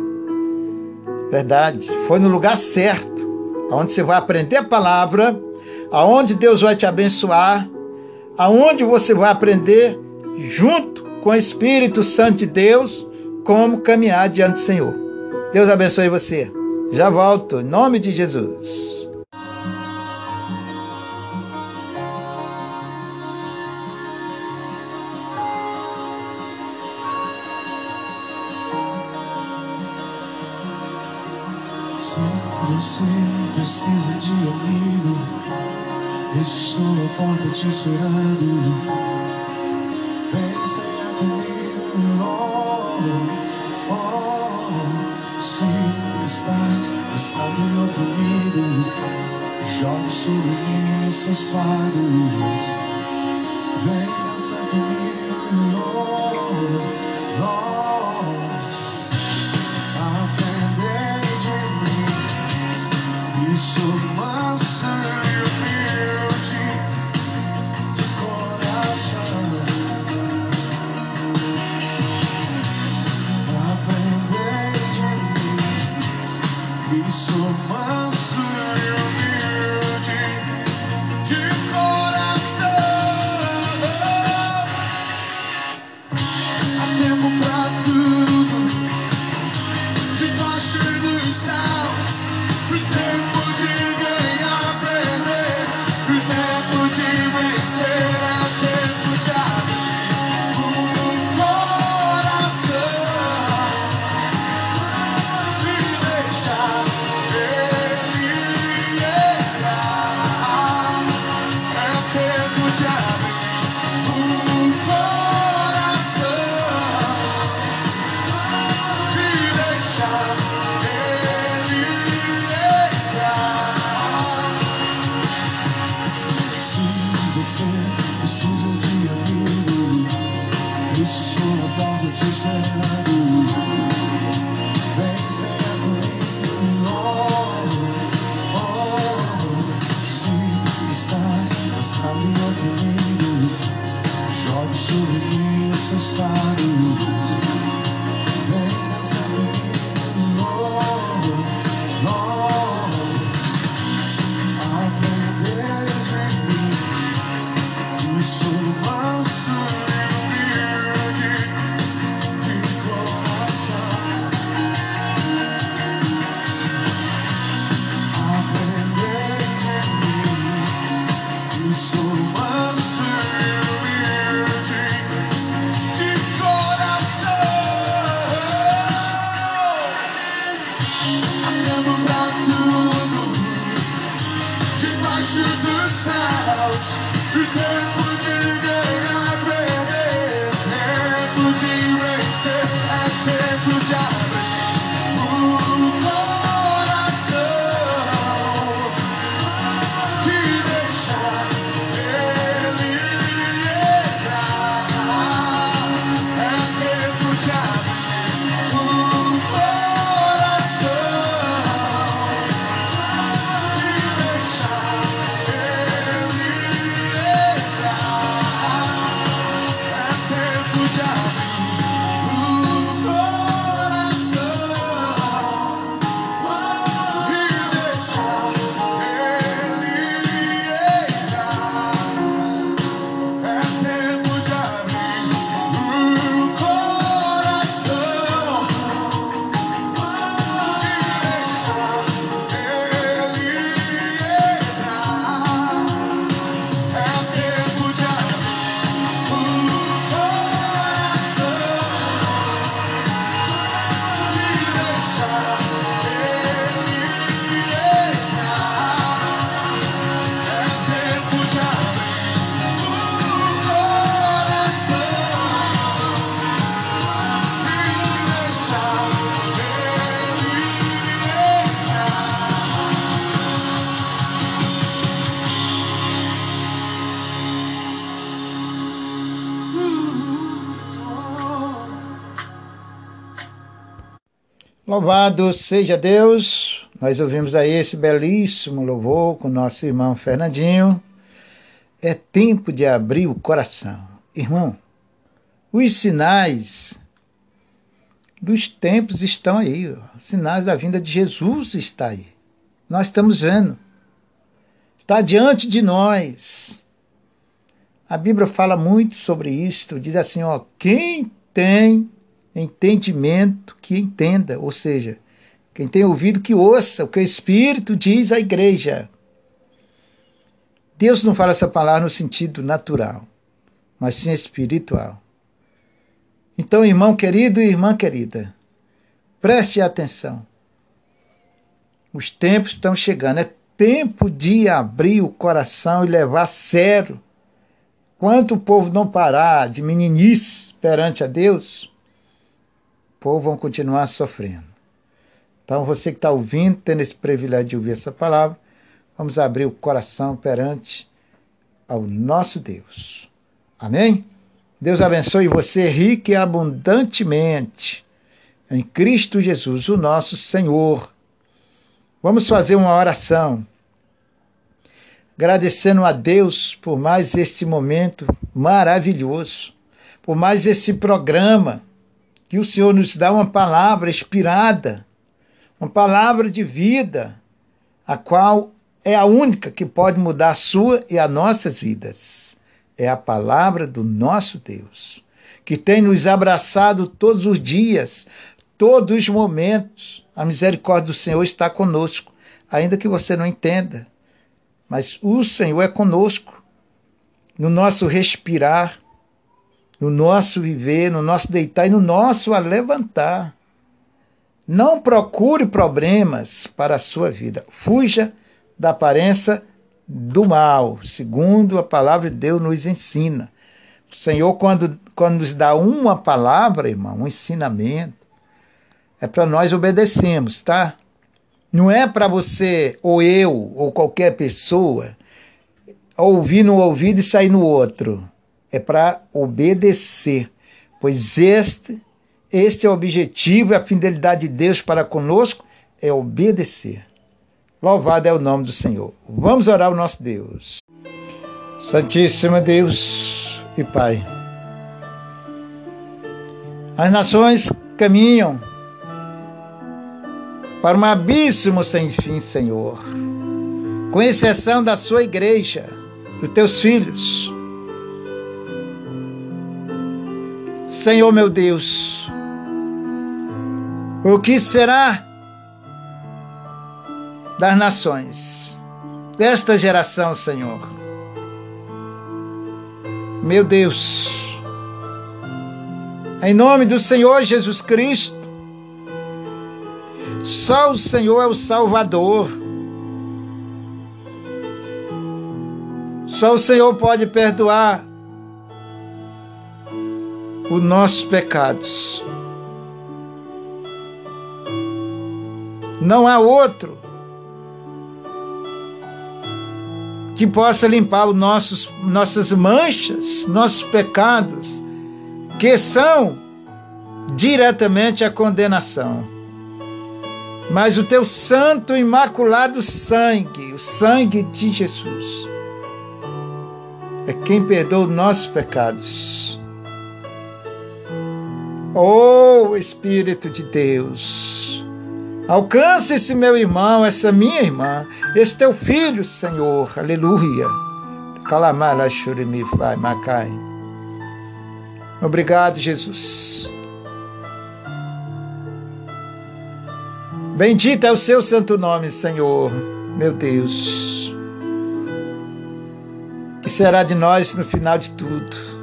Verdade, 1.31 1.87
foi 2.09 2.19
no 2.19 2.29
lugar 2.29 2.57
certo, 2.57 3.69
onde 3.71 3.93
você 3.93 4.03
vai 4.03 4.17
aprender 4.17 4.57
a 4.57 4.65
palavra 4.65 5.41
aonde 5.91 6.35
Deus 6.35 6.61
vai 6.61 6.77
te 6.77 6.87
abençoar, 6.87 7.69
aonde 8.37 8.85
você 8.85 9.15
vai 9.15 9.31
aprender 9.31 9.99
junto 10.39 11.05
com 11.23 11.31
o 11.31 11.35
Espírito 11.35 12.03
Santo 12.03 12.39
de 12.39 12.47
Deus 12.47 13.07
como 13.45 13.81
caminhar 13.81 14.29
diante 14.29 14.55
do 14.55 14.61
Senhor. 14.61 14.95
Deus 15.53 15.69
abençoe 15.69 16.09
você. 16.09 16.51
Já 16.93 17.11
volto, 17.11 17.61
em 17.61 17.65
nome 17.65 17.99
de 17.99 18.13
Jesus. 18.13 19.00
Estou 36.39 36.85
na 36.95 37.09
porta 37.17 37.49
te 37.51 37.67
esperando. 37.69 38.47
Vem 40.33 40.67
sair 40.67 41.11
comigo. 41.19 41.83
Oh, 42.23 43.01
oh. 43.91 45.41
Se 45.41 45.65
estás 46.25 46.89
cansado 46.89 47.61
e 47.61 47.79
oprimido, 47.85 48.65
jogue 49.81 50.11
sobre 50.11 50.51
mim 50.51 51.11
seus 51.11 51.49
fardos. 51.51 52.63
Vem 53.85 54.07
dançar 54.07 54.65
comigo. 54.71 55.10
Louvado 284.91 285.55
seja 285.55 285.97
Deus! 285.97 286.85
Nós 287.01 287.21
ouvimos 287.21 287.55
aí 287.55 287.71
esse 287.71 287.97
belíssimo 287.97 288.83
louvor 288.83 289.37
com 289.37 289.49
nosso 289.49 289.87
irmão 289.87 290.17
Fernandinho. 290.17 291.01
É 292.03 292.13
tempo 292.13 292.73
de 292.73 292.85
abrir 292.85 293.29
o 293.29 293.37
coração. 293.37 294.05
Irmão, 294.35 294.77
os 295.73 295.93
sinais 295.93 296.95
dos 298.43 298.67
tempos 298.67 299.23
estão 299.23 299.59
aí. 299.59 299.97
Os 300.19 300.25
sinais 300.25 300.65
da 300.65 300.75
vinda 300.75 301.01
de 301.01 301.09
Jesus 301.09 301.75
está 301.75 302.09
aí. 302.09 302.27
Nós 302.89 303.07
estamos 303.07 303.43
vendo. 303.43 303.79
Está 304.99 305.21
diante 305.21 305.69
de 305.69 305.83
nós. 305.83 306.83
A 308.09 308.17
Bíblia 308.17 308.49
fala 308.49 308.77
muito 308.77 309.15
sobre 309.15 309.51
isto. 309.51 310.01
Diz 310.01 310.17
assim, 310.17 310.43
ó, 310.43 310.65
quem 310.77 311.31
tem 311.55 312.11
entendimento 312.55 313.77
que 313.81 313.99
entenda, 313.99 314.59
ou 314.59 314.71
seja, 314.71 315.19
quem 315.73 315.87
tem 315.87 316.05
ouvido 316.05 316.41
que 316.41 316.55
ouça 316.55 317.05
o 317.05 317.09
que 317.09 317.19
o 317.19 317.23
Espírito 317.23 317.97
diz 317.97 318.33
à 318.33 318.39
igreja. 318.39 319.09
Deus 320.97 321.23
não 321.23 321.35
fala 321.35 321.53
essa 321.53 321.69
palavra 321.69 322.03
no 322.03 322.11
sentido 322.11 322.63
natural, 322.63 323.27
mas 323.99 324.17
sim 324.17 324.33
espiritual. 324.33 325.23
Então, 326.59 326.85
irmão 326.85 327.17
querido 327.17 327.61
e 327.61 327.69
irmã 327.69 327.97
querida, 327.97 328.55
preste 329.41 329.81
atenção. 329.81 330.47
Os 332.13 332.31
tempos 332.31 332.73
estão 332.73 332.95
chegando, 332.95 333.39
é 333.39 333.51
tempo 333.77 334.29
de 334.29 334.69
abrir 334.69 335.23
o 335.23 335.31
coração 335.31 336.05
e 336.05 336.09
levar 336.09 336.43
a 336.43 336.47
sério. 336.47 337.19
Quanto 338.19 338.57
o 338.57 338.61
povo 338.61 338.93
não 338.93 339.07
parar 339.07 339.71
de 339.71 339.81
meninice 339.81 340.75
perante 340.75 341.25
a 341.25 341.27
Deus, 341.27 341.90
povo 343.21 343.51
vão 343.51 343.57
continuar 343.57 344.07
sofrendo. 344.07 344.65
Então, 345.65 345.85
você 345.85 346.11
que 346.11 346.19
está 346.19 346.31
ouvindo, 346.31 346.81
tendo 346.83 347.01
esse 347.01 347.15
privilégio 347.15 347.69
de 347.69 347.77
ouvir 347.77 347.93
essa 347.93 348.11
palavra, 348.11 348.59
vamos 349.17 349.39
abrir 349.39 349.67
o 349.67 349.71
coração 349.71 350.35
perante 350.35 351.09
ao 351.87 352.01
nosso 352.03 352.59
Deus. 352.59 353.31
Amém? 353.79 354.25
Deus 354.81 355.03
abençoe 355.03 355.47
você 355.47 355.89
rica 355.89 356.33
e 356.33 356.35
abundantemente 356.35 358.05
em 358.71 358.83
Cristo 358.83 359.41
Jesus, 359.41 359.89
o 359.89 359.97
nosso 359.97 360.37
Senhor. 360.37 361.13
Vamos 362.23 362.49
fazer 362.49 362.77
uma 362.77 362.97
oração, 362.97 363.67
agradecendo 365.37 366.05
a 366.05 366.13
Deus 366.13 366.75
por 366.75 366.99
mais 366.99 367.35
este 367.35 367.67
momento 367.67 368.27
maravilhoso, 368.55 369.75
por 370.23 370.35
mais 370.35 370.67
esse 370.67 370.95
programa 370.95 371.83
que 372.51 372.59
o 372.59 372.65
Senhor 372.65 372.93
nos 372.93 373.15
dá 373.15 373.33
uma 373.33 373.47
palavra 373.47 374.11
inspirada, 374.11 375.07
uma 375.79 375.89
palavra 375.89 376.51
de 376.51 376.65
vida, 376.65 377.41
a 378.05 378.17
qual 378.17 378.73
é 379.05 379.15
a 379.15 379.25
única 379.25 379.71
que 379.71 379.87
pode 379.87 380.19
mudar 380.19 380.51
a 380.51 380.55
sua 380.55 381.05
e 381.09 381.17
as 381.17 381.31
nossas 381.31 381.79
vidas. 381.79 382.57
É 382.99 383.09
a 383.09 383.17
palavra 383.17 383.87
do 383.87 384.03
nosso 384.03 384.59
Deus, 384.59 385.25
que 385.65 385.77
tem 385.77 386.03
nos 386.03 386.27
abraçado 386.27 387.07
todos 387.07 387.47
os 387.47 387.63
dias, 387.63 388.27
todos 388.77 389.17
os 389.17 389.29
momentos. 389.29 390.27
A 390.35 390.45
misericórdia 390.45 391.07
do 391.07 391.15
Senhor 391.15 391.45
está 391.45 391.71
conosco, 391.71 392.33
ainda 392.69 392.97
que 392.97 393.07
você 393.07 393.37
não 393.37 393.47
entenda. 393.47 394.09
Mas 394.89 395.21
o 395.23 395.45
Senhor 395.45 395.81
é 395.83 395.89
conosco 395.89 396.65
no 397.57 397.71
nosso 397.71 398.09
respirar, 398.09 398.99
no 400.01 400.09
nosso 400.09 400.63
viver, 400.63 401.11
no 401.11 401.21
nosso 401.21 401.53
deitar 401.53 401.87
e 401.87 401.91
no 401.91 402.01
nosso 402.01 402.59
levantar. 402.59 403.55
Não 404.67 405.01
procure 405.01 405.67
problemas 405.67 406.67
para 406.67 406.95
a 406.95 406.99
sua 406.99 407.31
vida. 407.31 407.67
Fuja 407.69 408.33
da 408.79 408.91
aparência 408.91 409.63
do 410.09 410.47
mal, 410.47 410.99
segundo 411.05 411.79
a 411.79 411.83
palavra 411.83 412.31
de 412.31 412.37
Deus 412.37 412.63
nos 412.63 412.87
ensina. 412.87 413.53
O 414.11 414.17
Senhor, 414.17 414.55
quando, 414.55 414.99
quando 415.15 415.39
nos 415.39 415.53
dá 415.53 415.75
uma 415.75 416.17
palavra, 416.17 416.89
irmão, 416.89 417.19
um 417.19 417.27
ensinamento, 417.27 418.15
é 419.21 419.27
para 419.27 419.45
nós 419.45 419.73
obedecermos, 419.73 420.63
tá? 420.63 420.95
Não 421.71 421.91
é 421.91 422.09
para 422.09 422.27
você, 422.27 422.99
ou 423.03 423.23
eu, 423.23 423.73
ou 423.77 423.93
qualquer 423.93 424.35
pessoa, 424.35 425.17
ouvir 426.17 426.65
no 426.65 426.79
ouvido 426.79 427.21
e 427.21 427.23
sair 427.23 427.51
no 427.51 427.61
outro 427.61 428.29
é 428.73 428.79
para 428.79 429.23
obedecer, 429.33 430.51
pois 431.01 431.39
este, 431.39 432.01
este 432.53 432.87
é 432.87 432.91
o 432.91 432.93
objetivo 432.93 433.73
e 433.73 433.77
a 433.77 433.85
fidelidade 433.85 434.47
de 434.47 434.55
Deus 434.55 434.81
para 434.81 435.05
conosco 435.05 435.65
é 436.01 436.13
obedecer. 436.13 437.05
Louvado 437.83 438.29
é 438.29 438.33
o 438.33 438.39
nome 438.39 438.65
do 438.65 438.73
Senhor. 438.73 439.15
Vamos 439.29 439.67
orar 439.67 439.89
ao 439.89 439.95
nosso 439.95 440.23
Deus. 440.23 440.79
Santíssimo 441.81 442.61
Deus 442.61 443.63
e 443.77 443.83
Pai. 443.83 444.23
As 446.97 447.11
nações 447.11 447.73
caminham 447.97 448.61
para 450.83 450.97
um 450.97 451.05
abismo 451.05 451.83
sem 451.83 452.11
fim, 452.11 452.39
Senhor. 452.41 453.03
Com 454.13 454.21
exceção 454.21 454.85
da 454.85 454.97
sua 454.97 455.23
igreja, 455.23 455.89
dos 456.41 456.51
teus 456.51 456.81
filhos 456.81 457.51
Senhor 460.91 461.33
meu 461.33 461.49
Deus, 461.49 462.29
o 464.25 464.41
que 464.41 464.59
será 464.59 465.25
das 467.61 467.79
nações, 467.79 468.77
desta 469.39 469.79
geração, 469.79 470.35
Senhor? 470.35 470.81
Meu 473.41 473.63
Deus, 473.63 474.59
em 476.43 476.53
nome 476.53 476.85
do 476.85 476.99
Senhor 476.99 477.45
Jesus 477.45 477.81
Cristo, 477.81 478.37
só 480.43 480.91
o 480.91 480.99
Senhor 480.99 481.41
é 481.41 481.47
o 481.47 481.55
Salvador. 481.55 482.51
Só 486.27 486.55
o 486.55 486.59
Senhor 486.59 486.95
pode 486.95 487.27
perdoar 487.29 488.10
os 490.71 490.83
nossos 490.83 491.25
pecados. 491.25 492.25
Não 496.01 496.27
há 496.27 496.39
outro 496.39 496.97
que 500.37 500.47
possa 500.47 500.87
limpar 500.87 501.27
os 501.27 501.35
nossos, 501.35 501.93
nossas 502.03 502.51
manchas, 502.53 503.45
nossos 503.47 503.83
pecados, 503.83 504.83
que 505.59 505.77
são 505.77 506.39
diretamente 507.37 508.25
a 508.25 508.31
condenação. 508.31 509.29
Mas 510.71 510.97
o 510.97 511.05
teu 511.05 511.25
santo 511.25 511.95
imaculado 511.97 512.81
sangue, 512.81 513.73
o 513.75 513.79
sangue 513.79 514.45
de 514.45 514.73
Jesus, 514.73 515.47
é 517.27 517.33
quem 517.33 517.63
perdoa 517.67 518.07
os 518.07 518.11
nossos 518.11 518.47
pecados. 518.47 519.60
Oh 521.93 522.77
Espírito 522.77 523.51
de 523.51 523.65
Deus, 523.65 524.85
alcance 525.49 526.15
esse 526.15 526.37
meu 526.37 526.57
irmão, 526.57 527.05
essa 527.05 527.33
minha 527.33 527.63
irmã, 527.63 528.07
esse 528.37 528.57
teu 528.57 528.73
filho, 528.73 529.25
Senhor, 529.25 529.93
aleluia. 529.99 530.69
Macai. 532.97 533.51
Obrigado, 535.21 535.81
Jesus. 535.81 536.71
Bendito 540.57 541.05
é 541.05 541.11
o 541.11 541.17
seu 541.17 541.43
santo 541.43 541.77
nome, 541.77 542.09
Senhor, 542.09 542.71
meu 543.17 543.33
Deus. 543.33 544.33
Que 546.63 546.71
será 546.71 547.03
de 547.03 547.17
nós 547.17 547.55
no 547.55 547.65
final 547.65 547.99
de 547.99 548.11
tudo? 548.13 548.80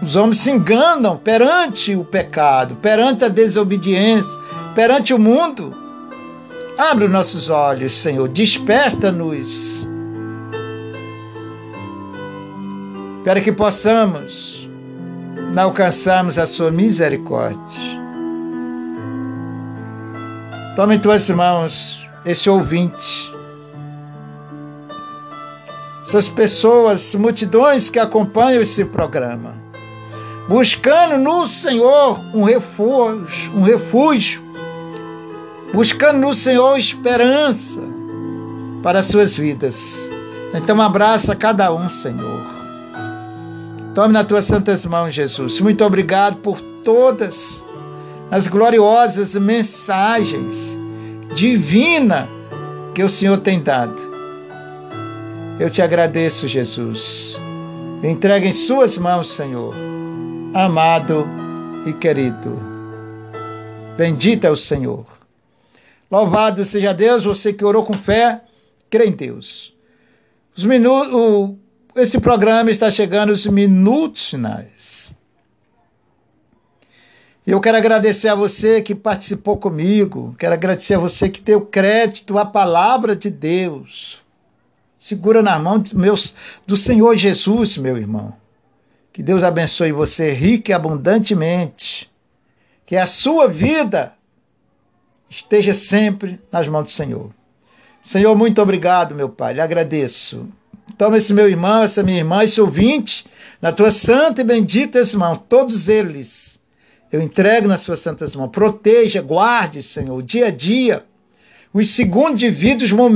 Os 0.00 0.14
homens 0.14 0.38
se 0.38 0.50
enganam 0.50 1.16
perante 1.16 1.96
o 1.96 2.04
pecado, 2.04 2.76
perante 2.76 3.24
a 3.24 3.28
desobediência, 3.28 4.38
perante 4.74 5.12
o 5.12 5.18
mundo. 5.18 5.74
Abre 6.78 7.06
os 7.06 7.10
nossos 7.10 7.50
olhos, 7.50 7.96
Senhor, 7.96 8.28
desperta-nos. 8.28 9.86
Para 13.24 13.40
que 13.40 13.50
possamos 13.50 14.70
alcançarmos 15.56 16.38
a 16.38 16.46
sua 16.46 16.70
misericórdia. 16.70 17.80
Tome 20.76 20.94
em 20.94 20.98
tuas 21.00 21.28
mãos 21.30 22.08
esse 22.24 22.48
ouvinte, 22.48 23.34
essas 26.06 26.28
pessoas, 26.28 27.16
multidões 27.16 27.90
que 27.90 27.98
acompanham 27.98 28.62
esse 28.62 28.84
programa 28.84 29.67
buscando 30.48 31.18
no 31.18 31.46
Senhor 31.46 32.20
um 32.34 32.42
refúgio, 32.42 33.52
um 33.54 33.62
refúgio 33.62 34.42
buscando 35.72 36.18
no 36.18 36.34
Senhor 36.34 36.78
esperança 36.78 37.80
para 38.82 39.00
as 39.00 39.06
suas 39.06 39.36
vidas. 39.36 40.10
Então 40.54 40.80
abraça 40.80 41.36
cada 41.36 41.72
um, 41.72 41.88
Senhor. 41.88 42.46
Tome 43.94 44.12
nas 44.12 44.26
tuas 44.26 44.44
santas 44.44 44.86
mãos, 44.86 45.14
Jesus. 45.14 45.60
Muito 45.60 45.84
obrigado 45.84 46.36
por 46.36 46.60
todas 46.60 47.66
as 48.30 48.46
gloriosas 48.46 49.34
mensagens 49.34 50.78
divinas 51.34 52.28
que 52.94 53.02
o 53.02 53.08
Senhor 53.08 53.38
tem 53.38 53.60
dado. 53.60 53.96
Eu 55.58 55.68
te 55.68 55.82
agradeço, 55.82 56.46
Jesus. 56.46 57.38
Entrega 58.02 58.46
em 58.46 58.52
Suas 58.52 58.96
mãos, 58.96 59.28
Senhor, 59.28 59.74
amado 60.54 61.26
e 61.86 61.92
querido. 61.92 62.58
Bendito 63.96 64.44
é 64.44 64.50
o 64.50 64.56
Senhor. 64.56 65.06
Louvado 66.10 66.64
seja 66.64 66.94
Deus, 66.94 67.24
você 67.24 67.52
que 67.52 67.64
orou 67.64 67.84
com 67.84 67.92
fé, 67.92 68.42
crê 68.88 69.06
em 69.06 69.12
Deus. 69.12 69.76
Os 70.56 70.64
minutos, 70.64 71.12
o, 71.12 71.56
esse 71.96 72.18
programa 72.18 72.70
está 72.70 72.90
chegando 72.90 73.30
aos 73.30 73.46
minutos 73.46 74.30
finais. 74.30 75.14
Eu 77.46 77.60
quero 77.60 77.78
agradecer 77.78 78.28
a 78.28 78.34
você 78.34 78.82
que 78.82 78.94
participou 78.94 79.56
comigo, 79.56 80.34
quero 80.38 80.54
agradecer 80.54 80.94
a 80.94 80.98
você 80.98 81.28
que 81.30 81.40
deu 81.40 81.62
crédito 81.62 82.38
à 82.38 82.44
palavra 82.44 83.16
de 83.16 83.30
Deus. 83.30 84.22
Segura 84.98 85.42
na 85.42 85.58
mão 85.58 85.82
meus, 85.94 86.34
do 86.66 86.76
Senhor 86.76 87.16
Jesus, 87.16 87.76
meu 87.76 87.96
irmão. 87.96 88.34
Que 89.12 89.22
Deus 89.22 89.42
abençoe 89.42 89.92
você 89.92 90.32
rico 90.32 90.70
e 90.70 90.74
abundantemente. 90.74 92.10
Que 92.86 92.96
a 92.96 93.06
sua 93.06 93.48
vida 93.48 94.14
esteja 95.28 95.74
sempre 95.74 96.40
nas 96.50 96.66
mãos 96.68 96.84
do 96.84 96.90
Senhor. 96.90 97.30
Senhor, 98.02 98.34
muito 98.36 98.62
obrigado, 98.62 99.14
meu 99.14 99.28
Pai. 99.28 99.54
Lhe 99.54 99.60
agradeço. 99.60 100.48
Toma 100.96 101.18
esse 101.18 101.32
meu 101.32 101.48
irmão, 101.48 101.82
essa 101.82 102.02
minha 102.02 102.18
irmã, 102.18 102.42
esse 102.42 102.60
ouvinte, 102.60 103.26
na 103.60 103.72
tua 103.72 103.90
santa 103.90 104.40
e 104.40 104.44
bendita 104.44 105.00
mão, 105.16 105.36
todos 105.36 105.88
eles. 105.88 106.58
Eu 107.10 107.20
entrego 107.20 107.68
nas 107.68 107.80
suas 107.80 108.00
santas 108.00 108.34
mãos. 108.34 108.50
Proteja, 108.50 109.20
guarde, 109.20 109.82
Senhor, 109.82 110.22
dia 110.22 110.46
a 110.46 110.50
dia, 110.50 111.04
os 111.72 111.90
segundos 111.90 112.38
de 112.38 112.50
vida, 112.50 112.84
os 112.84 112.92
momentos 112.92 113.12